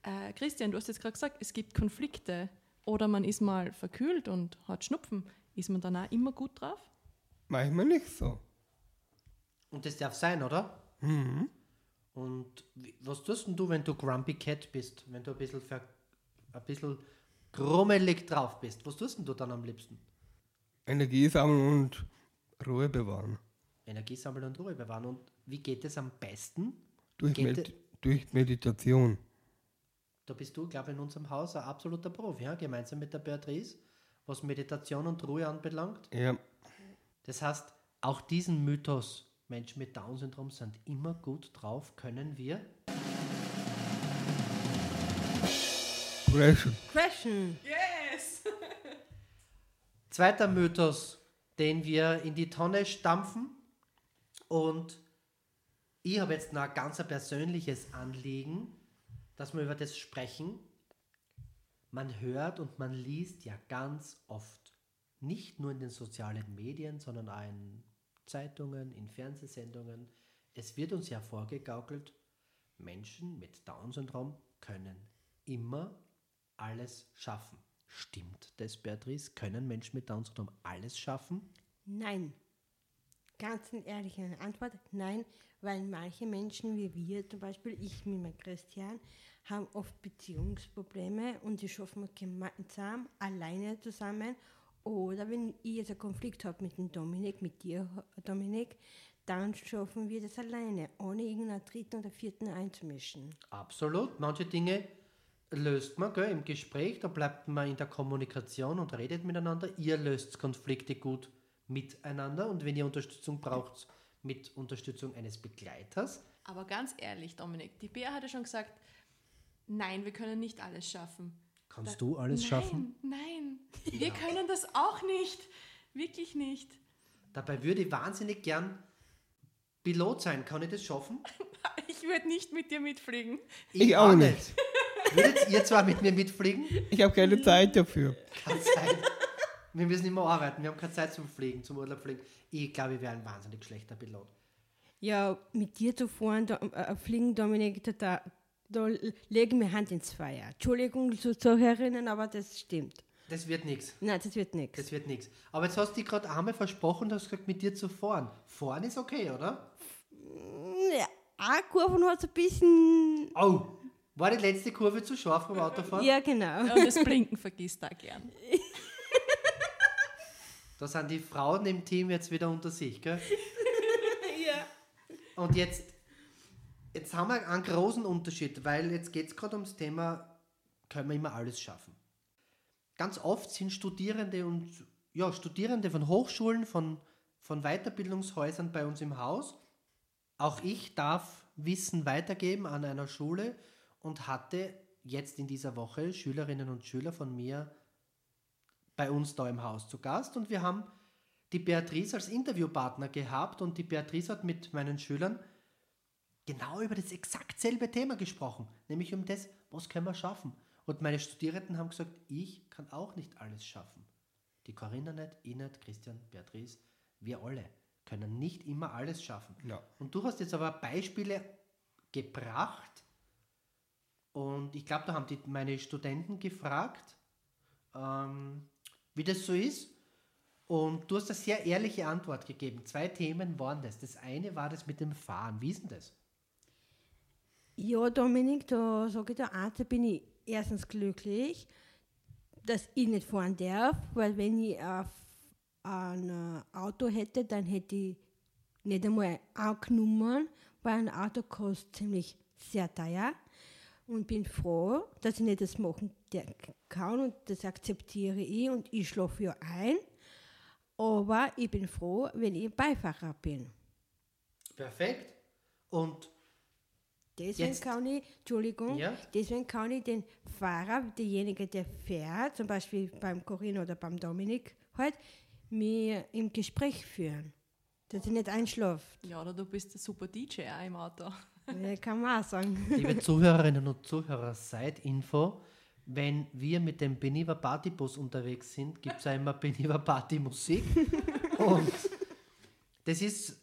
Äh, 0.02 0.32
Christian, 0.32 0.70
du 0.70 0.76
hast 0.76 0.88
jetzt 0.88 1.00
gerade 1.00 1.12
gesagt, 1.12 1.36
es 1.40 1.52
gibt 1.52 1.74
Konflikte 1.74 2.48
oder 2.84 3.08
man 3.08 3.24
ist 3.24 3.40
mal 3.40 3.72
verkühlt 3.72 4.28
und 4.28 4.58
hat 4.66 4.84
Schnupfen. 4.84 5.24
Ist 5.54 5.68
man 5.68 5.80
dann 5.80 5.96
auch 5.96 6.10
immer 6.10 6.32
gut 6.32 6.60
drauf? 6.60 6.80
Manchmal 7.48 7.84
nicht 7.84 8.08
so. 8.08 8.40
Und 9.70 9.84
das 9.84 9.96
darf 9.96 10.14
sein, 10.14 10.42
oder? 10.42 10.82
Mhm. 11.00 11.50
Und 12.14 12.64
was 13.00 13.22
tust 13.22 13.46
denn 13.46 13.56
du, 13.56 13.68
wenn 13.68 13.84
du 13.84 13.94
Grumpy 13.94 14.34
Cat 14.34 14.70
bist? 14.72 15.04
Wenn 15.08 15.22
du 15.22 15.32
ein 15.32 15.36
bisschen, 15.36 15.60
ver, 15.60 15.82
ein 16.52 16.64
bisschen 16.64 16.98
grummelig 17.52 18.26
drauf 18.26 18.60
bist? 18.60 18.84
Was 18.86 18.96
tust 18.96 19.18
denn 19.18 19.24
du 19.24 19.34
dann 19.34 19.52
am 19.52 19.62
liebsten? 19.64 20.00
Energie 20.88 21.28
sammeln 21.28 21.82
und 21.82 22.06
Ruhe 22.66 22.88
bewahren. 22.88 23.38
Energie 23.86 24.16
sammeln 24.16 24.44
und 24.44 24.58
Ruhe 24.58 24.74
bewahren. 24.74 25.04
Und 25.04 25.20
wie 25.46 25.58
geht 25.58 25.84
es 25.84 25.98
am 25.98 26.10
besten? 26.18 26.72
Durch, 27.18 27.36
Med 27.36 27.72
durch 28.00 28.32
Meditation. 28.32 29.18
Da 30.24 30.34
bist 30.34 30.56
du, 30.56 30.66
glaube 30.66 30.90
ich, 30.90 30.96
in 30.96 31.02
unserem 31.02 31.28
Haus 31.28 31.56
ein 31.56 31.62
absoluter 31.62 32.10
Profi, 32.10 32.44
ja? 32.44 32.54
gemeinsam 32.54 32.98
mit 32.98 33.12
der 33.12 33.18
Beatrice, 33.18 33.76
was 34.26 34.42
Meditation 34.42 35.06
und 35.06 35.26
Ruhe 35.26 35.46
anbelangt. 35.46 36.08
Ja, 36.12 36.36
Das 37.24 37.42
heißt, 37.42 37.72
auch 38.00 38.20
diesen 38.22 38.64
Mythos, 38.64 39.26
Menschen 39.48 39.78
mit 39.80 39.96
Down-Syndrom 39.96 40.50
sind 40.50 40.78
immer 40.84 41.14
gut 41.14 41.50
drauf, 41.54 41.96
können 41.96 42.36
wir 42.36 42.60
crashen. 46.30 46.76
Crashen. 46.92 47.58
Yes! 47.64 47.87
Zweiter 50.10 50.48
Mythos, 50.48 51.18
den 51.58 51.84
wir 51.84 52.22
in 52.22 52.34
die 52.34 52.50
Tonne 52.50 52.86
stampfen. 52.86 53.50
Und 54.48 55.00
ich 56.02 56.20
habe 56.20 56.32
jetzt 56.32 56.52
noch 56.52 56.62
ein 56.62 56.74
ganz 56.74 56.96
persönliches 57.06 57.92
Anliegen, 57.92 58.74
dass 59.36 59.54
wir 59.54 59.62
über 59.62 59.74
das 59.74 59.96
sprechen. 59.96 60.58
Man 61.90 62.20
hört 62.20 62.58
und 62.60 62.78
man 62.78 62.92
liest 62.92 63.44
ja 63.44 63.54
ganz 63.68 64.22
oft, 64.28 64.74
nicht 65.20 65.60
nur 65.60 65.72
in 65.72 65.80
den 65.80 65.90
sozialen 65.90 66.54
Medien, 66.54 67.00
sondern 67.00 67.28
auch 67.28 67.42
in 67.42 67.82
Zeitungen, 68.24 68.92
in 68.94 69.10
Fernsehsendungen. 69.10 70.08
Es 70.54 70.76
wird 70.76 70.92
uns 70.92 71.08
ja 71.10 71.20
vorgegaukelt, 71.20 72.14
Menschen 72.78 73.38
mit 73.38 73.66
Down-Syndrom 73.66 74.36
können 74.60 74.96
immer 75.44 75.98
alles 76.56 77.10
schaffen. 77.14 77.58
Stimmt 77.88 78.52
das, 78.58 78.76
Beatrice? 78.76 79.32
Können 79.34 79.66
Menschen 79.66 79.96
mit 79.96 80.08
Down-Syndrom 80.08 80.50
alles 80.62 80.96
schaffen? 80.98 81.42
Nein. 81.84 82.32
Ganz 83.38 83.72
eine 83.72 83.86
ehrliche 83.86 84.36
Antwort, 84.40 84.72
nein, 84.92 85.24
weil 85.60 85.82
manche 85.82 86.26
Menschen 86.26 86.76
wie 86.76 86.94
wir, 86.94 87.28
zum 87.28 87.40
Beispiel 87.40 87.76
ich 87.80 88.04
mit 88.04 88.20
meinem 88.20 88.36
Christian, 88.36 89.00
haben 89.44 89.68
oft 89.72 90.00
Beziehungsprobleme 90.02 91.40
und 91.40 91.62
die 91.62 91.68
schaffen 91.68 92.02
wir 92.02 92.10
gemeinsam, 92.14 93.08
alleine 93.18 93.80
zusammen. 93.80 94.36
Oder 94.84 95.28
wenn 95.28 95.54
ich 95.62 95.76
jetzt 95.76 95.90
einen 95.90 95.98
Konflikt 95.98 96.44
habe 96.44 96.64
mit 96.64 96.76
dem 96.76 96.90
Dominik, 96.90 97.42
mit 97.42 97.62
dir, 97.62 97.88
Dominik, 98.24 98.76
dann 99.24 99.54
schaffen 99.54 100.08
wir 100.08 100.22
das 100.22 100.38
alleine, 100.38 100.88
ohne 100.98 101.22
irgendeinen 101.22 101.64
dritten 101.64 101.96
oder 101.96 102.10
vierten 102.10 102.48
einzumischen. 102.48 103.34
Absolut. 103.50 104.18
Manche 104.18 104.46
Dinge 104.46 104.88
löst 105.50 105.98
man 105.98 106.12
gell, 106.12 106.30
im 106.30 106.44
Gespräch, 106.44 107.00
da 107.00 107.08
bleibt 107.08 107.48
man 107.48 107.68
in 107.68 107.76
der 107.76 107.86
Kommunikation 107.86 108.78
und 108.78 108.96
redet 108.96 109.24
miteinander. 109.24 109.68
Ihr 109.78 109.96
löst 109.96 110.38
Konflikte 110.38 110.94
gut 110.94 111.28
miteinander 111.66 112.48
und 112.48 112.64
wenn 112.64 112.76
ihr 112.76 112.86
Unterstützung 112.86 113.40
braucht, 113.40 113.86
mit 114.22 114.56
Unterstützung 114.56 115.14
eines 115.14 115.38
Begleiters. 115.38 116.24
Aber 116.44 116.64
ganz 116.64 116.94
ehrlich, 116.98 117.36
Dominik, 117.36 117.78
die 117.80 117.88
Bea 117.88 118.12
hatte 118.12 118.28
schon 118.28 118.42
gesagt, 118.42 118.72
nein, 119.66 120.04
wir 120.04 120.12
können 120.12 120.40
nicht 120.40 120.62
alles 120.64 120.90
schaffen. 120.90 121.38
Kannst 121.68 121.94
Da- 121.94 121.98
du 121.98 122.16
alles 122.16 122.40
nein, 122.40 122.48
schaffen? 122.48 122.96
Nein, 123.02 123.60
wir 123.84 124.10
können 124.10 124.46
das 124.48 124.66
auch 124.74 125.02
nicht. 125.02 125.38
Wirklich 125.94 126.34
nicht. 126.34 126.70
Dabei 127.32 127.62
würde 127.62 127.82
ich 127.82 127.92
wahnsinnig 127.92 128.42
gern 128.42 128.82
Pilot 129.84 130.22
sein. 130.22 130.44
Kann 130.44 130.62
ich 130.62 130.70
das 130.70 130.82
schaffen? 130.84 131.20
Ich 131.90 132.02
würde 132.02 132.28
nicht 132.28 132.52
mit 132.52 132.70
dir 132.70 132.80
mitfliegen. 132.80 133.38
Ich 133.72 133.96
auch 133.96 134.14
nicht. 134.14 134.54
Würdet 135.14 135.48
ihr 135.50 135.64
zwar 135.64 135.82
mit 135.84 136.02
mir 136.02 136.12
mitfliegen? 136.12 136.66
Ich 136.90 137.00
habe 137.00 137.14
keine 137.14 137.40
Zeit 137.40 137.76
dafür. 137.76 138.14
Keine 138.44 138.60
Zeit. 138.60 138.98
Wir 139.72 139.86
müssen 139.86 140.06
immer 140.06 140.26
arbeiten. 140.26 140.62
Wir 140.62 140.70
haben 140.70 140.78
keine 140.78 140.92
Zeit 140.92 141.14
zum 141.14 141.28
Fliegen, 141.28 141.62
zum 141.62 141.78
Urlaub 141.78 142.02
fliegen. 142.02 142.20
Ich 142.50 142.72
glaube, 142.72 142.94
ich 142.94 143.00
wäre 143.00 143.12
ein 143.12 143.24
wahnsinnig 143.24 143.64
schlechter 143.64 143.94
Pilot. 143.94 144.26
Ja, 145.00 145.38
mit 145.52 145.78
dir 145.78 145.94
zu 145.94 146.08
fahren, 146.08 146.46
da, 146.46 146.56
äh, 146.56 146.96
fliegen, 146.96 147.34
Dominik, 147.34 147.84
da, 147.84 147.92
da, 147.92 148.22
da 148.68 148.88
legen 149.28 149.60
wir 149.60 149.70
Hand 149.70 149.92
ins 149.92 150.12
Feuer. 150.12 150.46
Entschuldigung, 150.52 151.16
zu 151.16 151.36
Zuhörerinnen, 151.36 152.08
aber 152.08 152.26
das 152.26 152.58
stimmt. 152.58 153.04
Das 153.28 153.46
wird 153.46 153.64
nichts. 153.64 153.94
Nein, 154.00 154.20
das 154.22 154.34
wird 154.34 154.54
nichts. 154.54 154.76
Das 154.76 154.90
wird 154.90 155.06
nichts. 155.06 155.30
Aber 155.52 155.66
jetzt 155.66 155.76
hast 155.76 155.90
du 155.90 155.94
dich 155.96 156.06
gerade 156.06 156.28
einmal 156.30 156.54
versprochen, 156.54 157.08
du 157.08 157.14
hast 157.14 157.28
gesagt, 157.28 157.46
mit 157.46 157.62
dir 157.62 157.74
zu 157.74 157.88
fahren. 157.88 158.30
Fahren 158.46 158.84
ist 158.84 158.96
okay, 158.96 159.30
oder? 159.30 159.70
Ja, 160.98 161.06
Kurve 161.70 162.04
hat 162.06 162.24
ein 162.24 162.30
bisschen. 162.30 163.30
Oh, 163.34 163.66
war 164.18 164.30
die 164.30 164.38
letzte 164.38 164.72
Kurve 164.72 165.02
zu 165.02 165.16
scharf 165.16 165.46
beim 165.46 165.58
Autofahren? 165.58 166.04
Ja, 166.04 166.20
genau. 166.20 166.60
Und 166.60 166.86
das 166.86 167.02
Blinken 167.02 167.36
vergisst 167.36 167.82
da 167.82 167.88
gern. 167.88 168.30
Da 170.78 170.86
sind 170.86 171.10
die 171.10 171.18
Frauen 171.18 171.66
im 171.66 171.84
Team 171.84 172.08
jetzt 172.10 172.30
wieder 172.30 172.48
unter 172.48 172.70
sich, 172.70 173.02
gell? 173.02 173.20
ja. 174.46 174.64
Und 175.34 175.56
jetzt, 175.56 175.92
jetzt 176.94 177.12
haben 177.14 177.28
wir 177.28 177.48
einen 177.48 177.64
großen 177.64 178.04
Unterschied, 178.04 178.64
weil 178.64 178.92
jetzt 178.92 179.12
geht 179.12 179.26
es 179.26 179.36
gerade 179.36 179.56
ums 179.56 179.76
Thema, 179.76 180.40
können 180.88 181.08
wir 181.08 181.16
immer 181.16 181.34
alles 181.34 181.60
schaffen. 181.60 181.96
Ganz 182.96 183.18
oft 183.18 183.50
sind 183.50 183.72
Studierende 183.72 184.46
und 184.46 184.70
ja, 185.12 185.32
Studierende 185.32 185.90
von 185.90 186.06
Hochschulen, 186.06 186.64
von, 186.64 187.00
von 187.40 187.62
Weiterbildungshäusern 187.62 188.70
bei 188.70 188.86
uns 188.86 189.00
im 189.00 189.18
Haus. 189.18 189.54
Auch 190.38 190.62
ich 190.62 190.94
darf 190.94 191.44
Wissen 191.56 192.06
weitergeben 192.06 192.66
an 192.66 192.84
einer 192.84 193.08
Schule 193.08 193.56
und 194.00 194.26
hatte 194.26 194.74
jetzt 195.02 195.38
in 195.38 195.46
dieser 195.46 195.76
Woche 195.76 196.12
Schülerinnen 196.12 196.68
und 196.68 196.84
Schüler 196.84 197.12
von 197.12 197.34
mir 197.34 197.74
bei 198.96 199.10
uns 199.10 199.34
da 199.34 199.48
im 199.48 199.62
Haus 199.62 199.88
zu 199.88 199.98
Gast 199.98 200.36
und 200.36 200.50
wir 200.50 200.62
haben 200.62 200.84
die 201.52 201.58
Beatrice 201.58 202.14
als 202.14 202.28
Interviewpartner 202.28 203.08
gehabt 203.08 203.62
und 203.62 203.78
die 203.78 203.82
Beatrice 203.82 204.32
hat 204.32 204.44
mit 204.44 204.72
meinen 204.74 204.98
Schülern 204.98 205.38
genau 206.46 206.80
über 206.80 206.94
das 206.94 207.12
exakt 207.12 207.60
selbe 207.60 207.90
Thema 207.90 208.16
gesprochen, 208.16 208.68
nämlich 208.88 209.14
um 209.14 209.24
das, 209.24 209.48
was 209.70 209.88
können 209.88 210.06
wir 210.06 210.14
schaffen. 210.14 210.52
Und 210.84 211.02
meine 211.02 211.18
Studierenden 211.18 211.76
haben 211.76 211.90
gesagt, 211.90 212.10
ich 212.28 212.68
kann 212.70 212.90
auch 212.90 213.14
nicht 213.14 213.38
alles 213.40 213.64
schaffen. 213.64 214.04
Die 214.66 214.74
Corinna 214.74 215.12
nicht, 215.12 215.32
ich 215.42 215.56
nicht, 215.56 215.80
Christian, 215.80 216.20
Beatrice, 216.30 216.78
wir 217.20 217.42
alle 217.42 217.68
können 218.04 218.38
nicht 218.38 218.66
immer 218.66 218.94
alles 218.94 219.22
schaffen. 219.22 219.54
Ja. 219.64 219.82
Und 219.98 220.14
du 220.14 220.24
hast 220.24 220.40
jetzt 220.40 220.54
aber 220.54 220.72
Beispiele 220.72 221.44
gebracht 222.10 223.04
und 224.38 224.76
ich 224.76 224.86
glaube, 224.86 225.02
da 225.04 225.14
haben 225.14 225.26
die, 225.26 225.36
meine 225.46 225.76
Studenten 225.80 226.38
gefragt, 226.38 227.16
ähm, 227.92 228.68
wie 229.16 229.24
das 229.24 229.44
so 229.44 229.52
ist. 229.52 229.90
Und 230.68 231.10
du 231.10 231.16
hast 231.16 231.28
eine 231.28 231.34
sehr 231.34 231.66
ehrliche 231.66 232.06
Antwort 232.06 232.46
gegeben. 232.46 232.86
Zwei 232.86 233.08
Themen 233.08 233.58
waren 233.58 233.82
das. 233.82 233.98
Das 233.98 234.16
eine 234.16 234.54
war 234.54 234.68
das 234.68 234.86
mit 234.86 235.00
dem 235.00 235.12
Fahren. 235.12 235.60
Wie 235.60 235.70
ist 235.70 235.82
denn 235.82 235.88
das? 235.88 236.12
Ja, 237.74 238.08
Dominik, 238.10 238.68
da 238.68 239.08
sage 239.08 239.32
ich 239.32 239.40
eins, 239.40 239.74
da 239.76 239.82
bin 239.82 240.04
ich 240.04 240.22
erstens 240.46 240.86
glücklich, 240.86 241.66
dass 242.64 242.88
ich 242.94 243.08
nicht 243.08 243.26
fahren 243.26 243.56
darf, 243.56 243.96
weil 244.14 244.36
wenn 244.36 244.62
ich 244.62 244.78
ein 245.82 246.30
äh, 246.30 246.76
Auto 246.76 247.08
hätte, 247.08 247.44
dann 247.44 247.64
hätte 247.64 247.96
ich 247.96 248.16
nicht 248.84 249.04
einmal 249.04 249.40
angenommen, 249.54 250.48
weil 250.84 250.94
ein 250.94 251.08
Auto 251.08 251.42
kostet 251.42 251.96
ziemlich 251.96 252.36
sehr 252.56 252.94
teuer. 252.94 253.34
Und 254.08 254.26
bin 254.26 254.44
froh, 254.44 255.04
dass 255.20 255.34
ich 255.34 255.40
nicht 255.40 255.60
das 255.60 255.78
machen 255.78 256.10
der- 256.32 256.46
kann 256.88 257.20
und 257.20 257.34
das 257.44 257.64
akzeptiere 257.64 258.40
ich 258.40 258.68
und 258.70 258.92
ich 258.92 259.08
schlafe 259.08 259.44
ja 259.44 259.56
ein. 259.60 259.98
Aber 260.96 261.52
ich 261.56 261.70
bin 261.70 261.86
froh, 261.86 262.28
wenn 262.34 262.54
ich 262.56 262.74
Beifahrer 262.74 263.34
bin. 263.40 263.70
Perfekt. 264.74 265.32
Und 265.90 266.30
Deswegen 267.38 267.68
Jetzt- 267.68 267.82
kann 267.82 268.04
ich, 268.04 268.24
Entschuldigung, 268.40 268.98
Ja. 268.98 269.16
deswegen 269.32 269.64
kann 269.64 269.92
ich 269.92 270.02
den 270.02 270.24
Fahrer, 270.58 271.02
derjenige, 271.16 271.68
der 271.68 271.84
fährt, 271.84 272.56
zum 272.56 272.66
Beispiel 272.66 273.08
beim 273.20 273.44
Corinne 273.44 273.80
oder 273.82 273.94
beim 273.94 274.18
Dominik, 274.18 274.74
halt, 274.96 275.14
mir 275.70 276.24
im 276.32 276.52
Gespräch 276.52 277.06
führen, 277.06 277.52
dass 278.08 278.26
er 278.26 278.32
nicht 278.32 278.48
einschläft. 278.48 279.24
Ja, 279.24 279.40
oder 279.40 279.52
du 279.54 279.64
bist 279.64 279.94
ein 279.94 279.98
super 280.00 280.26
DJ 280.26 280.62
auch 280.62 280.84
im 280.84 280.96
Auto. 280.96 281.30
Ja, 281.82 281.96
kann 281.96 282.20
man 282.20 282.40
auch 282.42 282.46
sagen. 282.46 282.86
liebe 282.90 283.18
Zuhörerinnen 283.18 283.86
und 283.86 284.06
Zuhörer, 284.06 284.54
seid 284.54 285.00
Info. 285.04 285.60
Wenn 286.06 286.46
wir 286.54 286.80
mit 286.80 287.00
dem 287.02 287.18
Beniva 287.18 287.54
Partybus 287.54 288.16
unterwegs 288.16 288.72
sind, 288.72 289.02
gibt 289.02 289.18
es 289.18 289.24
ja 289.24 289.34
immer 289.34 289.52
Beniva 289.52 289.98
Party 289.98 290.38
Musik. 290.38 290.82
Und 291.58 291.92
das 293.04 293.20
ist 293.20 293.60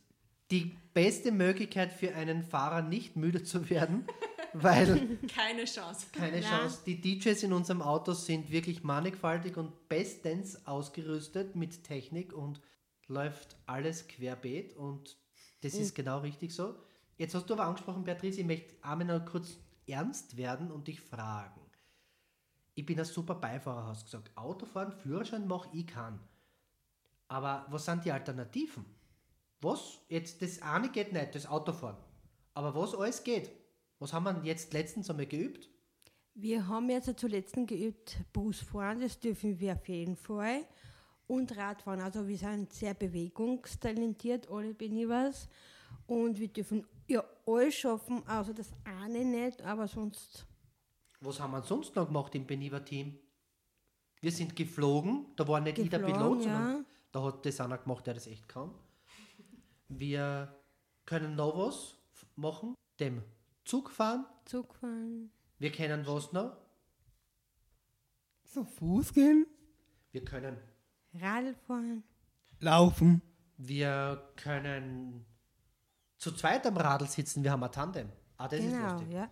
die 0.51 0.75
beste 0.93 1.31
Möglichkeit 1.31 1.91
für 1.91 2.13
einen 2.13 2.43
Fahrer, 2.43 2.83
nicht 2.83 3.15
müde 3.15 3.41
zu 3.43 3.67
werden, 3.71 4.05
weil 4.53 5.17
Keine 5.27 5.65
Chance. 5.65 6.05
keine 6.11 6.41
Ja. 6.41 6.49
Chance. 6.59 6.81
Die 6.85 7.01
DJs 7.01 7.41
in 7.43 7.53
unserem 7.53 7.81
Auto 7.81 8.13
sind 8.13 8.51
wirklich 8.51 8.83
mannigfaltig 8.83 9.57
und 9.57 9.89
bestens 9.89 10.67
ausgerüstet 10.67 11.55
mit 11.55 11.83
Technik 11.83 12.31
und 12.31 12.61
läuft 13.07 13.55
alles 13.65 14.07
querbeet 14.07 14.75
und 14.75 15.17
das 15.61 15.73
ist 15.73 15.95
genau 15.95 16.19
richtig 16.19 16.53
so. 16.53 16.75
Jetzt 17.17 17.33
hast 17.33 17.49
du 17.49 17.53
aber 17.53 17.65
angesprochen, 17.65 18.03
Beatrice, 18.03 18.41
ich 18.41 18.45
möchte 18.45 18.75
einmal 18.81 19.23
kurz 19.23 19.57
ernst 19.87 20.37
werden 20.37 20.71
und 20.71 20.87
dich 20.87 20.99
fragen. 20.99 21.61
Ich 22.73 22.85
bin 22.85 22.99
ein 22.99 23.05
super 23.05 23.35
Beifahrer, 23.35 23.87
hast 23.87 24.05
gesagt. 24.05 24.35
Autofahren, 24.35 24.91
Führerschein 24.91 25.47
mach 25.47 25.73
ich 25.73 25.87
kann. 25.87 26.19
Aber 27.27 27.65
was 27.69 27.85
sind 27.85 28.03
die 28.03 28.11
Alternativen? 28.11 28.85
Was? 29.61 30.01
Jetzt 30.09 30.41
das 30.41 30.61
eine 30.61 30.89
geht 30.89 31.13
nicht, 31.13 31.33
das 31.33 31.47
Autofahren. 31.47 31.97
Aber 32.53 32.75
was 32.75 32.93
alles 32.93 33.23
geht? 33.23 33.49
Was 33.99 34.11
haben 34.11 34.25
wir 34.25 34.43
jetzt 34.43 34.73
letztens 34.73 35.09
einmal 35.09 35.25
geübt? 35.25 35.69
Wir 36.33 36.67
haben 36.67 36.89
jetzt 36.89 37.17
zuletzt 37.17 37.55
geübt 37.55 38.17
Busfahren, 38.33 38.99
das 38.99 39.19
dürfen 39.19 39.57
wir 39.59 39.73
auf 39.73 39.87
jeden 39.87 40.17
Fall. 40.17 40.65
Und 41.27 41.55
Radfahren, 41.55 42.01
also 42.01 42.27
wir 42.27 42.37
sind 42.37 42.73
sehr 42.73 42.93
bewegungstalentiert, 42.93 44.51
alle 44.51 44.73
bin 44.73 44.97
ich 44.97 45.07
was. 45.07 45.47
Und 46.07 46.39
wir 46.39 46.49
dürfen 46.49 46.85
alles 47.45 47.75
schaffen, 47.75 48.27
außer 48.27 48.53
das 48.53 48.71
eine 48.83 49.23
nicht, 49.23 49.61
aber 49.61 49.87
sonst 49.87 50.45
Was 51.19 51.39
haben 51.39 51.51
wir 51.51 51.61
sonst 51.63 51.95
noch 51.95 52.07
gemacht 52.07 52.33
im 52.35 52.45
Beniva-Team? 52.45 53.17
Wir 54.21 54.31
sind 54.31 54.55
geflogen, 54.55 55.27
da 55.35 55.47
war 55.47 55.59
nicht 55.59 55.77
ich 55.77 55.89
der 55.89 55.99
Geflogen, 55.99 56.39
Pilot, 56.39 56.43
sondern 56.43 56.77
ja. 56.77 56.85
da 57.11 57.23
hat 57.23 57.45
das 57.45 57.59
einer 57.61 57.77
gemacht, 57.77 58.07
der 58.07 58.15
das 58.15 58.27
echt 58.27 58.47
kann. 58.47 58.71
Wir 59.87 60.55
können 61.05 61.35
noch 61.35 61.55
was 61.57 61.95
machen, 62.35 62.73
dem 62.99 63.21
Zug 63.65 63.91
fahren. 63.91 64.25
Zug 64.45 64.73
fahren. 64.75 65.31
Wir 65.59 65.71
können 65.71 66.05
was 66.07 66.31
noch? 66.33 66.57
Zu 68.43 68.63
Fuß 68.63 69.13
gehen, 69.13 69.45
Wir 70.11 70.23
können, 70.23 70.57
Radl 71.13 71.53
fahren. 71.67 72.03
laufen, 72.59 73.21
wir 73.57 74.31
können 74.37 75.25
zu 76.25 76.31
zweit 76.31 76.65
am 76.65 76.75
Radl 76.75 77.05
sitzen, 77.05 77.43
wir 77.43 77.51
haben 77.51 77.63
ein 77.63 77.71
Tandem. 77.71 78.09
Ah, 78.37 78.47
das 78.47 78.59
ist 78.59 78.71
genau, 78.71 78.93
lustig. 78.93 79.11
ja. 79.13 79.29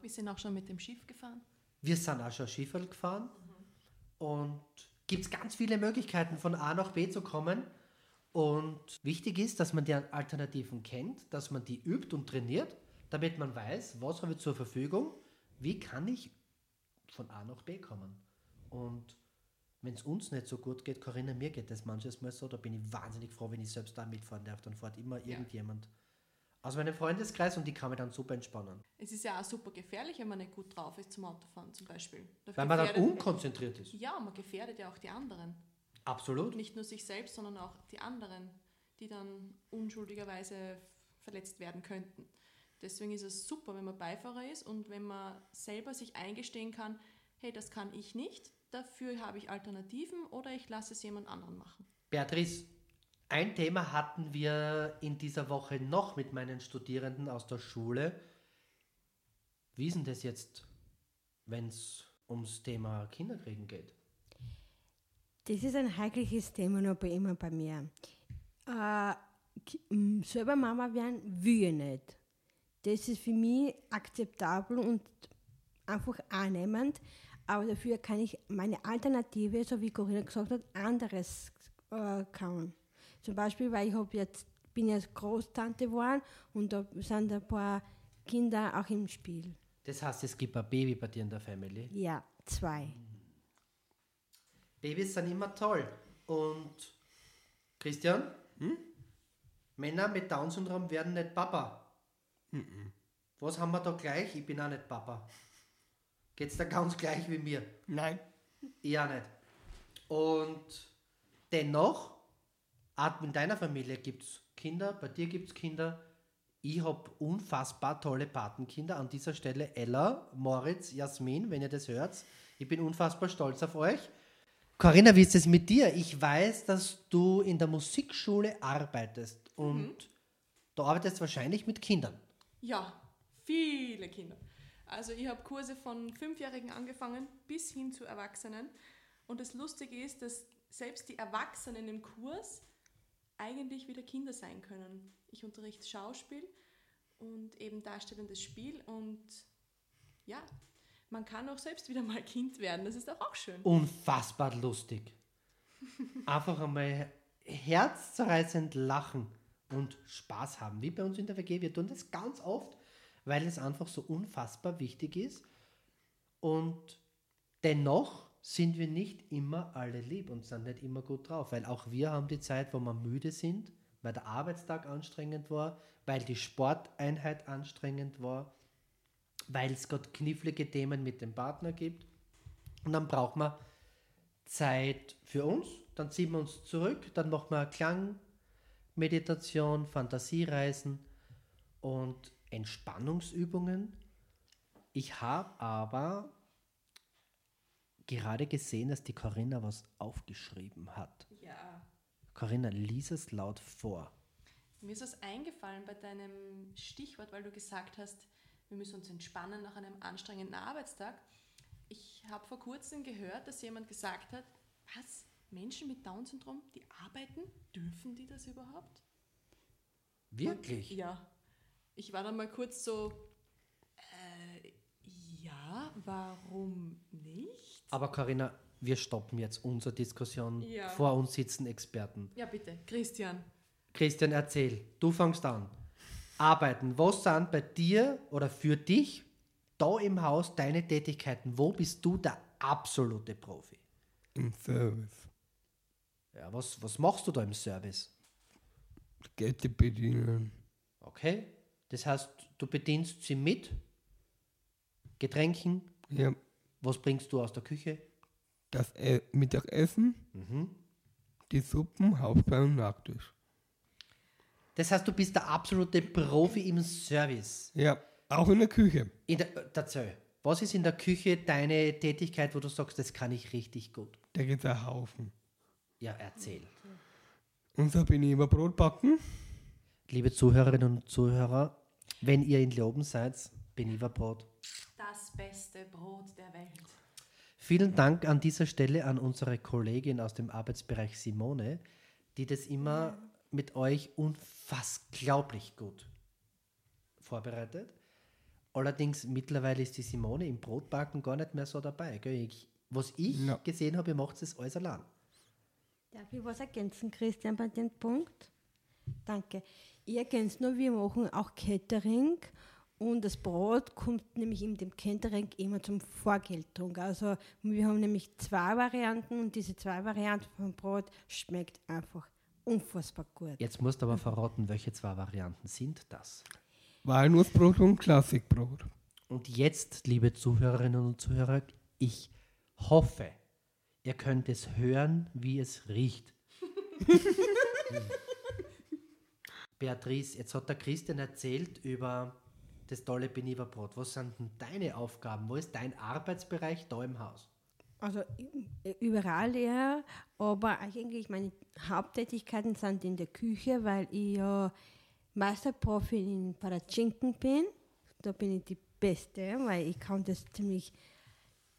Wir 0.00 0.08
sind 0.08 0.28
auch 0.28 0.38
schon 0.38 0.54
mit 0.54 0.68
dem 0.68 0.78
Schiff 0.78 1.04
gefahren. 1.04 1.40
Wir 1.80 1.96
sind 1.96 2.20
auch 2.20 2.30
schon 2.30 2.46
Schifferl 2.46 2.86
gefahren 2.86 3.28
und 4.18 4.62
gibt 5.08 5.24
es 5.24 5.30
ganz 5.30 5.56
viele 5.56 5.78
Möglichkeiten 5.78 6.38
von 6.38 6.54
A 6.54 6.74
nach 6.74 6.92
B 6.92 7.10
zu 7.10 7.22
kommen. 7.22 7.64
Und 8.30 9.00
wichtig 9.02 9.40
ist, 9.40 9.58
dass 9.58 9.72
man 9.72 9.84
die 9.84 9.94
Alternativen 9.94 10.84
kennt, 10.84 11.32
dass 11.34 11.50
man 11.50 11.64
die 11.64 11.82
übt 11.82 12.14
und 12.14 12.28
trainiert, 12.28 12.76
damit 13.10 13.40
man 13.40 13.56
weiß, 13.56 14.00
was 14.00 14.22
habe 14.22 14.34
ich 14.34 14.38
zur 14.38 14.54
Verfügung, 14.54 15.14
wie 15.58 15.80
kann 15.80 16.06
ich 16.06 16.30
von 17.08 17.28
A 17.30 17.44
nach 17.44 17.62
B 17.62 17.80
kommen. 17.80 18.16
Und 18.70 19.16
wenn 19.80 19.94
es 19.94 20.02
uns 20.02 20.30
nicht 20.30 20.46
so 20.46 20.56
gut 20.56 20.84
geht, 20.84 21.00
Corinna, 21.00 21.34
mir 21.34 21.50
geht 21.50 21.68
das 21.68 21.84
manches 21.84 22.22
Mal 22.22 22.30
so, 22.30 22.46
da 22.46 22.58
bin 22.58 22.74
ich 22.74 22.92
wahnsinnig 22.92 23.32
froh, 23.32 23.50
wenn 23.50 23.60
ich 23.60 23.72
selbst 23.72 23.98
da 23.98 24.06
mitfahren 24.06 24.44
darf. 24.44 24.62
Dann 24.62 24.74
fährt 24.74 24.96
immer 24.98 25.18
irgendjemand 25.26 25.88
aus 26.62 26.76
meinem 26.76 26.94
Freundeskreis 26.94 27.56
und 27.56 27.66
die 27.66 27.74
kann 27.74 27.90
mich 27.90 27.98
dann 27.98 28.12
super 28.12 28.34
entspannen. 28.34 28.82
Es 28.96 29.10
ist 29.10 29.24
ja 29.24 29.38
auch 29.38 29.44
super 29.44 29.72
gefährlich, 29.72 30.18
wenn 30.20 30.28
man 30.28 30.38
nicht 30.38 30.52
gut 30.52 30.74
drauf 30.74 30.96
ist 30.98 31.12
zum 31.12 31.24
Autofahren 31.24 31.74
zum 31.74 31.88
Beispiel. 31.88 32.28
Da 32.44 32.56
Weil 32.56 32.66
man 32.66 32.78
dann 32.78 32.94
unkonzentriert 32.96 33.78
ist. 33.80 33.92
Ja, 33.94 34.18
man 34.20 34.32
gefährdet 34.32 34.78
ja 34.78 34.88
auch 34.88 34.98
die 34.98 35.08
anderen. 35.08 35.54
Absolut. 36.04 36.54
Nicht 36.54 36.74
nur 36.74 36.84
sich 36.84 37.04
selbst, 37.04 37.34
sondern 37.34 37.58
auch 37.58 37.76
die 37.90 37.98
anderen, 37.98 38.50
die 39.00 39.08
dann 39.08 39.54
unschuldigerweise 39.70 40.80
verletzt 41.24 41.58
werden 41.58 41.82
könnten. 41.82 42.28
Deswegen 42.80 43.12
ist 43.12 43.22
es 43.22 43.46
super, 43.46 43.74
wenn 43.74 43.84
man 43.84 43.98
Beifahrer 43.98 44.50
ist 44.50 44.64
und 44.64 44.88
wenn 44.88 45.02
man 45.02 45.40
selber 45.52 45.94
sich 45.94 46.16
eingestehen 46.16 46.72
kann, 46.72 46.98
hey, 47.38 47.52
das 47.52 47.70
kann 47.70 47.92
ich 47.92 48.14
nicht, 48.14 48.52
dafür 48.70 49.20
habe 49.20 49.38
ich 49.38 49.50
Alternativen 49.50 50.26
oder 50.26 50.52
ich 50.52 50.68
lasse 50.68 50.94
es 50.94 51.02
jemand 51.02 51.28
anderen 51.28 51.56
machen. 51.56 51.86
Beatrice, 52.10 52.66
ein 53.32 53.54
Thema 53.54 53.92
hatten 53.92 54.32
wir 54.34 54.96
in 55.00 55.16
dieser 55.16 55.48
Woche 55.48 55.80
noch 55.80 56.16
mit 56.16 56.32
meinen 56.32 56.60
Studierenden 56.60 57.28
aus 57.28 57.46
der 57.46 57.58
Schule. 57.58 58.20
Wie 59.74 59.86
ist 59.86 59.96
denn 59.96 60.04
das 60.04 60.22
jetzt, 60.22 60.66
wenn 61.46 61.68
es 61.68 62.04
ums 62.28 62.62
Thema 62.62 63.06
Kinderkriegen 63.06 63.66
geht? 63.66 63.94
Das 65.44 65.62
ist 65.62 65.74
ein 65.74 65.96
heikles 65.96 66.52
Thema 66.52 66.82
noch 66.82 67.00
immer 67.00 67.34
bei 67.34 67.50
mir. 67.50 67.88
Äh, 68.66 69.14
selber 70.24 70.54
Mama 70.54 70.92
werden 70.92 71.22
will 71.42 71.64
ich 71.64 71.72
nicht. 71.72 72.18
Das 72.82 73.08
ist 73.08 73.22
für 73.22 73.32
mich 73.32 73.74
akzeptabel 73.90 74.78
und 74.78 75.02
einfach 75.86 76.18
annehmend. 76.28 77.00
Aber 77.46 77.64
dafür 77.64 77.98
kann 77.98 78.20
ich 78.20 78.38
meine 78.48 78.84
Alternative, 78.84 79.64
so 79.64 79.80
wie 79.80 79.90
Corinna 79.90 80.20
gesagt 80.20 80.50
hat, 80.50 80.62
anderes 80.74 81.50
äh, 81.90 82.24
kauen. 82.30 82.74
Zum 83.22 83.34
Beispiel, 83.34 83.70
weil 83.70 83.88
ich 83.88 83.94
hab 83.94 84.12
jetzt, 84.14 84.46
bin 84.74 84.88
jetzt 84.88 85.14
Großtante 85.14 85.86
geworden 85.86 86.22
und 86.52 86.72
da 86.72 86.84
sind 86.96 87.32
ein 87.32 87.46
paar 87.46 87.82
Kinder 88.26 88.72
auch 88.78 88.88
im 88.90 89.06
Spiel. 89.08 89.54
Das 89.84 90.02
heißt, 90.02 90.24
es 90.24 90.36
gibt 90.36 90.56
ein 90.56 90.68
Baby 90.68 90.94
bei 90.94 91.08
dir 91.08 91.22
in 91.22 91.30
der 91.30 91.40
Family. 91.40 91.88
Ja, 91.92 92.24
zwei. 92.44 92.94
Babys 94.80 95.14
sind 95.14 95.30
immer 95.30 95.54
toll. 95.54 95.86
Und 96.26 96.74
Christian, 97.78 98.22
Männer 99.76 100.08
mit 100.08 100.30
Down-Syndrom 100.30 100.90
werden 100.90 101.14
nicht 101.14 101.34
Papa. 101.34 101.84
Was 103.40 103.58
haben 103.58 103.72
wir 103.72 103.80
da 103.80 103.92
gleich? 103.92 104.36
Ich 104.36 104.46
bin 104.46 104.60
auch 104.60 104.68
nicht 104.68 104.86
Papa. 104.88 105.28
Geht's 106.36 106.56
da 106.56 106.64
ganz 106.64 106.96
gleich 106.96 107.28
wie 107.28 107.38
mir? 107.38 107.62
nein, 107.86 108.18
Ich 108.82 108.98
auch 108.98 109.08
nicht. 109.08 109.26
Und 110.08 110.90
dennoch, 111.50 112.16
auch 113.02 113.22
in 113.22 113.32
deiner 113.32 113.56
Familie 113.56 113.96
gibt 113.96 114.22
es 114.22 114.40
Kinder, 114.56 114.92
bei 114.92 115.08
dir 115.08 115.26
gibt 115.26 115.48
es 115.48 115.54
Kinder. 115.54 116.00
Ich 116.60 116.82
habe 116.84 117.10
unfassbar 117.18 118.00
tolle 118.00 118.26
Patenkinder. 118.26 118.96
An 118.96 119.08
dieser 119.08 119.34
Stelle 119.34 119.74
Ella, 119.74 120.30
Moritz, 120.34 120.92
Jasmin, 120.92 121.50
wenn 121.50 121.62
ihr 121.62 121.68
das 121.68 121.88
hört. 121.88 122.24
Ich 122.58 122.68
bin 122.68 122.80
unfassbar 122.80 123.28
stolz 123.28 123.62
auf 123.62 123.74
euch. 123.74 123.98
Corinna, 124.78 125.14
wie 125.16 125.22
ist 125.22 125.34
es 125.34 125.46
mit 125.46 125.68
dir? 125.68 125.92
Ich 125.94 126.20
weiß, 126.20 126.66
dass 126.66 127.08
du 127.08 127.40
in 127.40 127.58
der 127.58 127.66
Musikschule 127.66 128.62
arbeitest 128.62 129.50
und 129.56 130.08
du 130.76 130.82
arbeitest 130.84 131.20
wahrscheinlich 131.20 131.66
mit 131.66 131.82
Kindern. 131.82 132.18
Ja, 132.60 132.92
viele 133.44 134.08
Kinder. 134.08 134.36
Also 134.86 135.12
ich 135.12 135.26
habe 135.26 135.42
Kurse 135.42 135.74
von 135.74 136.12
Fünfjährigen 136.12 136.70
angefangen 136.70 137.26
bis 137.48 137.72
hin 137.72 137.92
zu 137.92 138.04
Erwachsenen. 138.04 138.68
Und 139.26 139.40
das 139.40 139.54
Lustige 139.54 140.02
ist, 140.02 140.22
dass 140.22 140.44
selbst 140.68 141.08
die 141.08 141.18
Erwachsenen 141.18 141.88
im 141.88 142.02
Kurs 142.02 142.62
eigentlich 143.42 143.88
wieder 143.88 144.02
Kinder 144.02 144.32
sein 144.32 144.62
können. 144.62 145.12
Ich 145.26 145.44
unterrichte 145.44 145.86
Schauspiel 145.86 146.46
und 147.18 147.60
eben 147.60 147.82
darstellendes 147.82 148.40
Spiel 148.40 148.80
und 148.82 149.22
ja, 150.26 150.40
man 151.10 151.24
kann 151.24 151.48
auch 151.48 151.58
selbst 151.58 151.88
wieder 151.88 152.02
mal 152.02 152.22
Kind 152.22 152.58
werden. 152.58 152.84
Das 152.84 152.94
ist 152.94 153.08
doch 153.08 153.20
auch 153.20 153.34
schön. 153.34 153.60
unfassbar 153.62 154.54
lustig. 154.56 155.12
Einfach 156.26 156.60
einmal 156.60 157.12
herzzerreißend 157.44 158.74
lachen 158.74 159.26
und 159.70 159.98
Spaß 160.06 160.60
haben, 160.60 160.80
wie 160.80 160.90
bei 160.90 161.02
uns 161.02 161.18
in 161.18 161.26
der 161.26 161.36
WG. 161.36 161.60
Wir 161.60 161.72
tun 161.72 161.88
das 161.88 162.10
ganz 162.10 162.40
oft, 162.40 162.78
weil 163.24 163.46
es 163.46 163.58
einfach 163.58 163.88
so 163.88 164.02
unfassbar 164.02 164.78
wichtig 164.78 165.16
ist. 165.16 165.44
Und 166.40 167.00
dennoch 167.64 168.30
sind 168.42 168.76
wir 168.76 168.88
nicht 168.88 169.32
immer 169.32 169.74
alle 169.74 170.02
lieb 170.02 170.28
und 170.28 170.44
sind 170.44 170.64
nicht 170.64 170.82
immer 170.82 171.00
gut 171.00 171.28
drauf, 171.28 171.52
weil 171.52 171.64
auch 171.64 171.90
wir 171.90 172.10
haben 172.10 172.28
die 172.28 172.40
Zeit, 172.40 172.74
wo 172.74 172.80
wir 172.80 172.92
müde 172.92 173.32
sind, 173.32 173.72
weil 174.02 174.12
der 174.12 174.26
Arbeitstag 174.26 174.86
anstrengend 174.86 175.50
war, 175.50 175.80
weil 176.04 176.20
die 176.20 176.36
Sporteinheit 176.36 177.48
anstrengend 177.48 178.20
war, 178.20 178.54
weil 179.48 179.72
es 179.72 179.88
gerade 179.88 180.10
knifflige 180.10 180.70
Themen 180.70 181.02
mit 181.02 181.22
dem 181.22 181.32
Partner 181.32 181.72
gibt. 181.72 182.06
Und 182.84 182.92
dann 182.92 183.08
braucht 183.08 183.36
man 183.36 183.54
Zeit 184.44 185.16
für 185.22 185.46
uns 185.46 185.66
dann 185.94 186.10
ziehen 186.10 186.32
wir 186.32 186.40
uns 186.40 186.64
zurück, 186.64 187.14
dann 187.14 187.30
machen 187.30 187.50
wir 187.50 187.64
Klangmeditation, 187.66 189.86
Fantasiereisen 189.88 190.98
und 191.80 192.32
Entspannungsübungen. 192.50 193.92
Ich 194.92 195.20
habe 195.20 195.60
aber 195.60 196.32
gerade 198.06 198.46
gesehen, 198.46 198.88
dass 198.88 199.02
die 199.02 199.14
Corinna 199.14 199.62
was 199.62 199.84
aufgeschrieben 199.98 200.94
hat. 200.96 201.26
Ja. 201.40 201.86
Corinna, 202.34 202.68
lies 202.68 203.10
es 203.10 203.32
laut 203.32 203.60
vor. 203.60 204.12
Mir 204.80 204.92
ist 204.92 205.02
was 205.02 205.22
eingefallen 205.22 205.84
bei 205.86 205.94
deinem 205.94 206.74
Stichwort, 206.76 207.32
weil 207.32 207.42
du 207.42 207.50
gesagt 207.50 207.98
hast, 207.98 208.26
wir 208.68 208.76
müssen 208.76 208.96
uns 208.96 209.10
entspannen 209.10 209.62
nach 209.62 209.76
einem 209.76 209.94
anstrengenden 210.00 210.54
Arbeitstag. 210.54 211.20
Ich 211.88 212.24
habe 212.28 212.46
vor 212.46 212.58
kurzem 212.58 213.04
gehört, 213.04 213.46
dass 213.46 213.62
jemand 213.62 213.86
gesagt 213.86 214.32
hat, 214.32 214.44
was? 214.96 215.26
Menschen 215.50 215.88
mit 215.88 216.04
Down-Syndrom, 216.06 216.62
die 216.74 216.82
arbeiten? 217.04 217.42
Dürfen 217.74 218.16
die 218.16 218.26
das 218.26 218.46
überhaupt? 218.46 219.02
Wirklich? 220.30 220.90
Ja. 220.90 221.30
Ich 221.94 222.12
war 222.12 222.22
dann 222.22 222.36
mal 222.36 222.50
kurz 222.50 222.84
so, 222.84 223.12
äh, 223.96 224.72
ja, 225.42 225.92
warum 226.04 227.04
nicht? 227.10 227.81
Aber 227.92 228.10
Corinna, 228.10 228.58
wir 228.80 228.96
stoppen 228.96 229.38
jetzt 229.38 229.62
unsere 229.64 229.94
Diskussion. 229.94 230.62
Ja. 230.62 230.88
Vor 230.88 231.12
uns 231.12 231.34
sitzen 231.34 231.66
Experten. 231.66 232.30
Ja, 232.34 232.46
bitte, 232.46 232.78
Christian. 232.86 233.44
Christian, 233.92 234.32
erzähl. 234.32 234.86
Du 234.98 235.12
fängst 235.12 235.44
an. 235.44 235.68
Arbeiten. 236.38 236.96
Was 236.96 237.22
sind 237.22 237.52
bei 237.52 237.60
dir 237.60 238.18
oder 238.30 238.48
für 238.48 238.78
dich 238.78 239.24
da 239.76 239.98
im 239.98 240.22
Haus 240.22 240.56
deine 240.56 240.86
Tätigkeiten? 240.86 241.56
Wo 241.58 241.70
bist 241.70 242.02
du 242.02 242.16
der 242.16 242.38
absolute 242.60 243.34
Profi? 243.34 243.78
Im 244.32 244.54
Service. 244.54 245.28
Ja, 246.34 246.50
was, 246.50 246.82
was 246.82 246.98
machst 246.98 247.26
du 247.26 247.30
da 247.30 247.42
im 247.42 247.52
Service? 247.52 248.10
Gäste 249.36 249.68
bedienen. 249.68 250.50
Okay. 251.00 251.46
Das 251.90 252.06
heißt, 252.06 252.30
du 252.56 252.66
bedienst 252.66 253.22
sie 253.22 253.36
mit 253.36 253.70
Getränken. 255.18 255.82
Ja, 256.08 256.34
Was 256.82 256.98
bringst 257.00 257.32
du 257.32 257.40
aus 257.40 257.52
der 257.52 257.62
Küche? 257.62 257.98
das 258.70 258.90
e 258.96 259.20
Mittagessen, 259.32 260.14
Mhm. 260.32 260.70
die 261.50 261.60
Suppen, 261.60 262.18
Hauptbein 262.18 262.62
und 262.62 262.76
Nachtisch. 262.76 263.34
Das 264.74 264.90
heißt, 264.90 265.06
du 265.06 265.12
bist 265.12 265.34
der 265.34 265.46
absolute 265.46 266.00
Profi 266.00 266.68
im 266.70 266.80
Service. 266.80 267.70
Ja, 267.74 267.98
auch 268.30 268.48
in 268.48 268.60
der 268.60 268.68
Küche. 268.68 269.10
In 269.26 269.36
der, 269.36 269.54
äh, 269.54 269.68
erzähl, 269.74 270.16
was 270.42 270.62
ist 270.62 270.74
in 270.74 270.82
der 270.82 270.92
Küche 270.96 271.36
deine 271.36 271.98
Tätigkeit, 272.00 272.54
wo 272.54 272.60
du 272.60 272.68
sagst, 272.68 272.98
das 272.98 273.12
kann 273.12 273.30
ich 273.30 273.52
richtig 273.52 273.92
gut? 273.92 274.18
Da 274.32 274.42
gibt 274.42 274.64
es 274.64 274.70
einen 274.70 274.86
Haufen. 274.86 275.30
Ja, 276.00 276.12
erzähl. 276.12 276.62
Unser 277.76 278.04
Benehmen 278.06 278.48
Brot 278.48 278.74
backen. 278.76 279.18
Liebe 280.08 280.32
Zuhörerinnen 280.32 280.96
und 280.96 281.08
Zuhörer, 281.10 281.76
wenn 282.22 282.42
ihr 282.42 282.60
in 282.60 282.70
Loben 282.70 283.02
seid, 283.04 283.50
Beniva 283.74 284.08
Brot. 284.08 284.46
Das 285.12 285.30
beste 285.32 285.84
Brot 285.84 286.32
der 286.38 286.50
Welt. 286.54 286.70
Vielen 287.58 287.94
Dank 287.94 288.26
an 288.26 288.40
dieser 288.40 288.64
Stelle 288.64 289.04
an 289.04 289.18
unsere 289.18 289.58
Kollegin 289.58 290.20
aus 290.20 290.32
dem 290.32 290.48
Arbeitsbereich 290.48 291.20
Simone, 291.20 291.80
die 292.38 292.46
das 292.46 292.60
immer 292.66 293.18
mit 293.50 293.76
euch 293.76 294.16
unfassglaublich 294.16 295.76
gut 295.76 296.08
vorbereitet. 297.20 297.92
Allerdings 298.72 299.24
mittlerweile 299.24 299.82
ist 299.82 299.98
die 299.98 300.02
Simone 300.02 300.46
im 300.46 300.58
Brotbacken 300.58 301.20
gar 301.20 301.36
nicht 301.36 301.52
mehr 301.52 301.66
so 301.66 301.82
dabei. 301.82 302.18
Ich, 302.24 302.66
was 302.88 303.12
ich 303.18 303.38
Ja. 303.38 303.56
gesehen 303.62 303.98
habe, 303.98 304.12
ihr 304.12 304.14
macht 304.14 304.40
es 304.40 304.58
alles 304.58 304.78
allein. 304.78 305.02
Darf 306.10 306.32
ich 306.32 306.42
was 306.42 306.58
ergänzen, 306.60 307.10
Christian, 307.10 307.54
bei 307.54 307.68
dem 307.68 307.90
Punkt? 307.90 308.50
Danke. 309.26 309.62
Ich 310.06 310.16
ergänze 310.16 310.62
nur, 310.62 310.78
wir 310.78 310.90
machen 310.90 311.28
auch 311.34 311.54
Catering 311.54 312.38
und 313.10 313.22
das 313.24 313.36
Brot 313.36 313.94
kommt 313.94 314.36
nämlich 314.36 314.62
in 314.62 314.76
dem 314.76 314.94
Catering 314.96 315.48
immer 315.56 315.82
zum 315.82 316.00
Vorgeltung. 316.00 316.96
Also 316.96 317.36
wir 317.62 317.86
haben 317.86 318.00
nämlich 318.00 318.36
zwei 318.38 318.76
Varianten 318.76 319.40
und 319.40 319.54
diese 319.54 319.76
zwei 319.76 320.04
Varianten 320.04 320.48
vom 320.56 320.72
Brot 320.72 321.04
schmeckt 321.28 321.80
einfach 321.86 322.28
unfassbar 322.64 323.26
gut. 323.34 323.56
Jetzt 323.58 323.82
musst 323.82 324.02
du 324.02 324.06
aber 324.06 324.18
verraten, 324.18 324.68
welche 324.68 324.92
zwei 324.92 325.16
Varianten 325.16 325.66
sind 325.66 326.00
das. 326.08 326.44
Walnussbrot 327.04 327.80
und 327.80 327.96
Klassikbrot. 327.96 328.86
Und 329.26 329.48
jetzt, 329.48 330.06
liebe 330.06 330.32
Zuhörerinnen 330.32 331.04
und 331.04 331.20
Zuhörer, 331.20 331.62
ich 331.98 332.30
hoffe, 332.76 333.30
ihr 334.02 334.14
könnt 334.14 334.48
es 334.48 334.76
hören, 334.76 335.28
wie 335.34 335.58
es 335.58 335.88
riecht. 335.88 336.32
Beatrice, 339.78 340.38
jetzt 340.38 340.54
hat 340.54 340.68
der 340.68 340.76
Christian 340.76 341.18
erzählt 341.18 341.84
über 341.84 342.41
das 342.88 343.04
tolle 343.04 343.28
Beniva-Brot. 343.28 343.96
Was 343.96 344.14
sind 344.14 344.38
denn 344.38 344.50
deine 344.58 344.96
Aufgaben? 344.96 345.48
Wo 345.48 345.56
ist 345.56 345.74
dein 345.74 345.96
Arbeitsbereich 345.98 346.86
da 346.88 347.02
im 347.04 347.18
Haus? 347.18 347.48
Also 348.00 348.22
überall 349.00 349.54
eher, 349.54 350.02
aber 350.36 350.80
eigentlich 350.80 351.28
meine 351.28 351.52
Haupttätigkeiten 351.88 352.74
sind 352.74 353.04
in 353.04 353.16
der 353.16 353.28
Küche, 353.28 353.84
weil 353.84 354.08
ich 354.10 354.38
ja 354.38 354.72
Meisterprofi 355.34 356.20
in 356.20 356.54
Paratschinken 356.58 357.34
bin. 357.34 357.64
Da 358.20 358.32
bin 358.32 358.56
ich 358.56 358.64
die 358.64 358.78
Beste, 358.98 359.56
weil 359.64 359.86
ich 359.86 359.98
kann 359.98 360.24
das 360.24 360.44
ziemlich... 360.52 360.92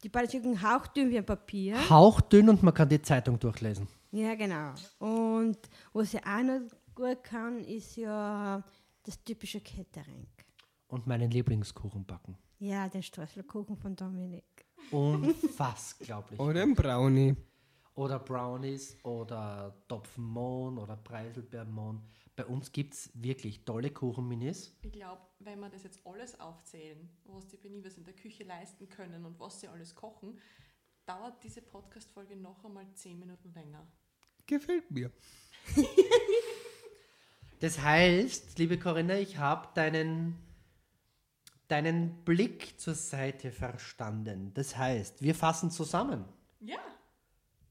Die 0.02 0.08
Paratschinken 0.08 0.60
hauchdünn 0.62 1.10
wie 1.10 1.18
ein 1.18 1.26
Papier. 1.26 1.90
Hauchdünn 1.90 2.48
und 2.48 2.62
man 2.62 2.74
kann 2.74 2.88
die 2.88 3.00
Zeitung 3.00 3.38
durchlesen. 3.38 3.86
Ja, 4.10 4.34
genau. 4.34 4.74
Und 4.98 5.58
was 5.92 6.14
ich 6.14 6.26
auch 6.26 6.42
noch 6.42 6.60
gut 6.94 7.22
kann, 7.24 7.64
ist 7.64 7.96
ja 7.96 8.62
das 9.02 9.22
typische 9.24 9.60
Catering. 9.60 10.26
Und 10.94 11.08
meinen 11.08 11.28
Lieblingskuchen 11.28 12.04
backen. 12.04 12.38
Ja, 12.60 12.88
den 12.88 13.02
Streuselkuchen 13.02 13.76
von 13.76 13.96
Dominik. 13.96 14.44
Unfassglaublich. 14.92 16.38
Oder 16.38 16.62
ein 16.62 16.74
Brownie. 16.74 17.34
oder 17.96 18.20
Brownies 18.20 18.96
oder 19.02 19.74
Topfenmohn 19.88 20.78
oder 20.78 20.96
Preiselbeermohn. 20.96 22.00
Bei 22.36 22.46
uns 22.46 22.70
gibt 22.70 22.94
es 22.94 23.10
wirklich 23.14 23.64
tolle 23.64 23.90
Kuchenminis. 23.90 24.76
Ich 24.82 24.92
glaube, 24.92 25.20
wenn 25.40 25.58
wir 25.58 25.68
das 25.68 25.82
jetzt 25.82 26.00
alles 26.06 26.38
aufzählen, 26.38 27.08
was 27.24 27.48
die 27.48 27.56
Benivers 27.56 27.96
in 27.98 28.04
der 28.04 28.14
Küche 28.14 28.44
leisten 28.44 28.88
können 28.88 29.24
und 29.24 29.38
was 29.40 29.60
sie 29.60 29.66
alles 29.68 29.96
kochen, 29.96 30.38
dauert 31.06 31.42
diese 31.42 31.60
Podcast-Folge 31.60 32.36
noch 32.36 32.64
einmal 32.64 32.86
10 32.94 33.18
Minuten 33.18 33.52
länger. 33.52 33.84
Gefällt 34.46 34.88
mir. 34.92 35.10
Das 37.60 37.80
heißt, 37.80 38.58
liebe 38.58 38.78
Corinna, 38.78 39.14
ich 39.18 39.38
habe 39.38 39.68
deinen, 39.74 40.36
deinen 41.68 42.24
Blick 42.24 42.78
zur 42.78 42.94
Seite 42.94 43.50
verstanden. 43.50 44.52
Das 44.54 44.76
heißt, 44.76 45.22
wir 45.22 45.34
fassen 45.34 45.70
zusammen 45.70 46.24
Ja, 46.60 46.78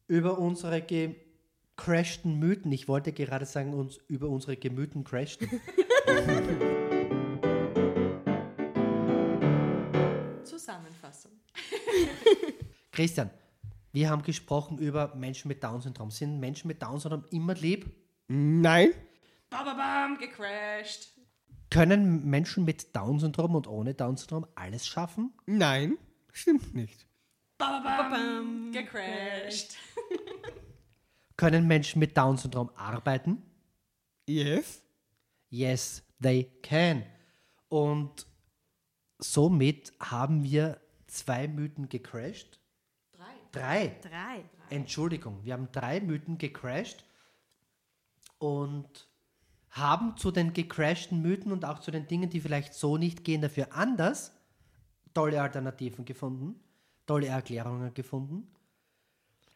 über 0.07 0.39
unsere 0.39 0.81
gecrashten 0.81 2.39
Mythen. 2.39 2.71
Ich 2.71 2.87
wollte 2.87 3.13
gerade 3.13 3.45
sagen, 3.45 3.73
uns 3.73 3.97
über 4.07 4.29
unsere 4.29 4.57
Gemüten 4.57 5.03
crashten. 5.03 5.49
Zusammenfassung. 10.43 11.31
Christian, 12.91 13.29
wir 13.91 14.09
haben 14.09 14.23
gesprochen 14.23 14.77
über 14.77 15.13
Menschen 15.15 15.47
mit 15.47 15.63
Down-Syndrom. 15.63 16.11
Sind 16.11 16.39
Menschen 16.39 16.67
mit 16.67 16.81
Down-Syndrom 16.81 17.25
immer 17.31 17.53
lieb? 17.53 17.91
Nein, 18.27 18.93
Bababam, 19.53 20.17
gecrashed. 20.17 21.12
Können 21.73 22.29
Menschen 22.29 22.65
mit 22.65 22.95
Down-Syndrom 22.95 23.55
und 23.55 23.67
ohne 23.67 23.95
Down-Syndrom 23.95 24.45
alles 24.53 24.85
schaffen? 24.85 25.33
nein, 25.47 25.97
stimmt 26.31 26.75
nicht. 26.75 27.07
Bababam, 27.57 28.71
gecrashed. 28.71 29.75
Können 31.37 31.65
Menschen 31.65 31.97
mit 31.97 32.15
Down-Syndrom 32.15 32.69
arbeiten? 32.75 33.41
Yes, 34.27 34.83
Yes, 35.49 36.03
they 36.19 36.45
can. 36.63 37.03
Und 37.69 38.25
somit 39.19 39.93
haben 39.99 40.43
wir 40.43 40.79
zwei 41.05 41.47
Mythen 41.47 41.89
gecrashed. 41.89 42.59
Drei. 43.11 43.33
Drei. 43.51 43.95
Drei. 44.01 44.45
Entschuldigung, 44.69 45.43
wir 45.43 45.53
haben 45.53 45.69
drei 45.71 46.01
Mythen 46.01 46.39
gecrashed 46.39 47.03
und 48.39 49.07
haben 49.73 50.15
zu 50.17 50.31
den 50.31 50.53
gecrashten 50.53 51.21
Mythen 51.21 51.51
und 51.51 51.65
auch 51.65 51.79
zu 51.79 51.91
den 51.91 52.07
Dingen, 52.07 52.29
die 52.29 52.39
vielleicht 52.39 52.73
so 52.73 52.97
nicht 52.97 53.23
gehen, 53.23 53.41
dafür 53.41 53.73
anders 53.73 54.31
tolle 55.13 55.41
Alternativen 55.41 56.05
gefunden, 56.05 56.59
tolle 57.05 57.27
Erklärungen 57.27 57.93
gefunden, 57.93 58.47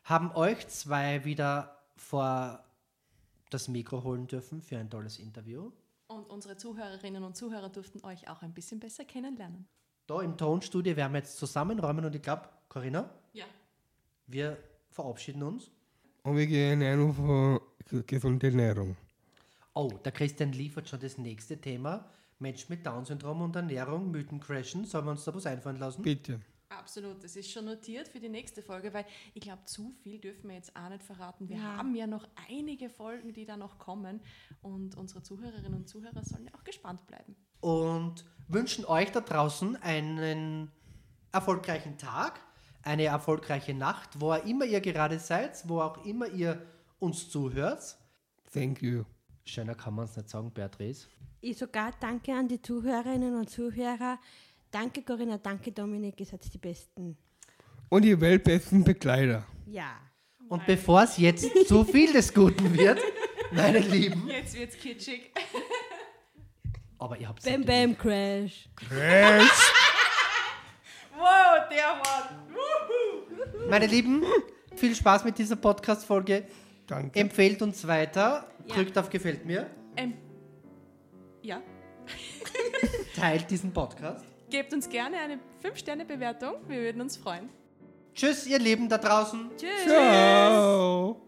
haben 0.03 0.31
euch 0.31 0.67
zwei 0.67 1.23
wieder 1.25 1.77
vor 1.95 2.63
das 3.49 3.67
Mikro 3.67 4.03
holen 4.03 4.27
dürfen 4.27 4.61
für 4.61 4.77
ein 4.77 4.89
tolles 4.89 5.19
Interview. 5.19 5.71
Und 6.07 6.29
unsere 6.29 6.57
Zuhörerinnen 6.57 7.23
und 7.23 7.35
Zuhörer 7.35 7.69
durften 7.69 8.03
euch 8.05 8.27
auch 8.29 8.41
ein 8.41 8.53
bisschen 8.53 8.79
besser 8.79 9.05
kennenlernen. 9.05 9.67
Da 10.05 10.21
im 10.21 10.37
Tonstudio 10.37 10.95
werden 10.95 11.13
wir 11.13 11.19
jetzt 11.19 11.37
zusammenräumen 11.37 12.05
und 12.05 12.15
ich 12.15 12.21
glaube, 12.21 12.47
Corinna, 12.69 13.09
Ja. 13.33 13.45
wir 14.27 14.57
verabschieden 14.89 15.43
uns. 15.43 15.69
Und 16.23 16.37
wir 16.37 16.47
gehen 16.47 16.81
einfach 16.81 17.15
von 17.15 17.59
ge- 17.89 18.03
gesunde 18.05 18.47
Ernährung. 18.47 18.95
Oh, 19.79 19.91
der 20.03 20.11
Christian 20.11 20.53
liefert 20.53 20.89
schon 20.89 20.99
das 20.99 21.19
nächste 21.19 21.61
Thema. 21.61 22.09
Mensch 22.39 22.67
mit 22.67 22.83
Down-Syndrom 22.83 23.41
und 23.41 23.55
Ernährung, 23.55 24.09
Mythen 24.09 24.39
crashen. 24.39 24.85
Sollen 24.85 25.05
wir 25.05 25.11
uns 25.11 25.23
da 25.23 25.35
was 25.35 25.45
einfallen 25.45 25.77
lassen? 25.77 26.01
Bitte. 26.01 26.39
Absolut, 26.69 27.23
das 27.23 27.35
ist 27.35 27.51
schon 27.51 27.65
notiert 27.65 28.07
für 28.07 28.19
die 28.19 28.27
nächste 28.27 28.61
Folge, 28.63 28.91
weil 28.93 29.05
ich 29.35 29.41
glaube, 29.41 29.63
zu 29.65 29.91
viel 30.01 30.19
dürfen 30.19 30.49
wir 30.49 30.55
jetzt 30.55 30.75
auch 30.75 30.89
nicht 30.89 31.03
verraten. 31.03 31.47
Wir 31.47 31.57
Ja. 31.57 31.77
haben 31.77 31.93
ja 31.95 32.07
noch 32.07 32.27
einige 32.49 32.89
Folgen, 32.89 33.33
die 33.33 33.45
da 33.45 33.55
noch 33.55 33.77
kommen 33.77 34.19
und 34.61 34.95
unsere 34.97 35.21
Zuhörerinnen 35.21 35.75
und 35.75 35.87
Zuhörer 35.87 36.23
sollen 36.23 36.45
ja 36.45 36.51
auch 36.55 36.63
gespannt 36.63 37.05
bleiben. 37.07 37.35
und 37.61 38.25
wünschen 38.47 38.83
euch 38.85 39.11
da 39.11 39.21
draußen 39.21 39.75
einen 39.77 40.71
erfolgreichen 41.31 41.97
Tag, 41.97 42.39
eine 42.83 43.05
erfolgreiche 43.05 43.73
Nacht, 43.73 44.19
wo 44.21 44.31
auch 44.33 44.45
immer 44.45 44.65
ihr 44.65 44.81
gerade 44.81 45.19
seid, 45.19 45.67
wo 45.69 45.81
auch 45.81 46.03
immer 46.05 46.27
ihr 46.27 46.65
uns 46.99 47.29
zuhört. 47.29 47.97
Thank 48.53 48.81
you. 48.81 49.03
Schöner 49.47 49.75
kann 49.75 49.93
man 49.95 50.05
es 50.05 50.15
nicht 50.15 50.29
sagen, 50.29 50.51
Beatrice. 50.51 51.07
Ich 51.41 51.57
sogar 51.57 51.91
danke 51.99 52.33
an 52.33 52.47
die 52.47 52.61
Zuhörerinnen 52.61 53.35
und 53.35 53.49
Zuhörer. 53.49 54.19
Danke 54.71 55.01
Corinna, 55.03 55.37
danke 55.37 55.71
Dominik, 55.71 56.19
ihr 56.19 56.25
seid 56.25 56.53
die 56.53 56.57
Besten. 56.57 57.17
Und 57.89 58.01
die 58.03 58.19
weltbesten 58.19 58.83
Begleiter. 58.83 59.45
Ja. 59.65 59.95
Und 60.49 60.65
bevor 60.65 61.03
es 61.03 61.17
jetzt 61.17 61.47
zu 61.67 61.83
viel 61.85 62.11
des 62.11 62.33
Guten 62.33 62.73
wird, 62.73 62.99
meine 63.51 63.79
Lieben, 63.79 64.27
Jetzt 64.27 64.57
wird's 64.57 64.77
kitschig. 64.77 65.31
aber 66.97 67.17
ihr 67.17 67.27
habt 67.29 67.43
Bam 67.43 67.63
Bam 67.63 67.97
Crash. 67.97 68.69
Crash! 68.75 69.49
Wow, 71.19 71.67
der 71.71 71.97
Wort. 71.97 73.69
Meine 73.71 73.87
Lieben, 73.87 74.23
viel 74.75 74.93
Spaß 74.95 75.23
mit 75.23 75.35
dieser 75.39 75.55
Podcast-Folge. 75.55 76.47
Danke. 76.87 77.19
Empfehlt 77.19 77.61
uns 77.61 77.85
weiter, 77.87 78.47
Ja. 78.65 78.75
drückt 78.75 78.97
auf 78.97 79.09
Gefällt 79.09 79.45
mir, 79.45 79.69
Ähm, 79.95 80.13
ja, 81.41 81.61
teilt 83.15 83.49
diesen 83.51 83.73
Podcast. 83.73 84.25
gebt 84.49 84.73
uns 84.73 84.87
gerne 84.89 85.17
eine 85.17 85.39
5-Sterne-Bewertung. 85.63 86.53
Wir 86.67 86.79
würden 86.81 87.01
uns 87.01 87.17
freuen. 87.17 87.49
Tschüss, 88.13 88.47
ihr 88.47 88.59
Lieben 88.59 88.87
da 88.89 88.97
draußen. 88.97 89.51
Tschüss. 89.57 89.83
Ciao. 89.85 91.26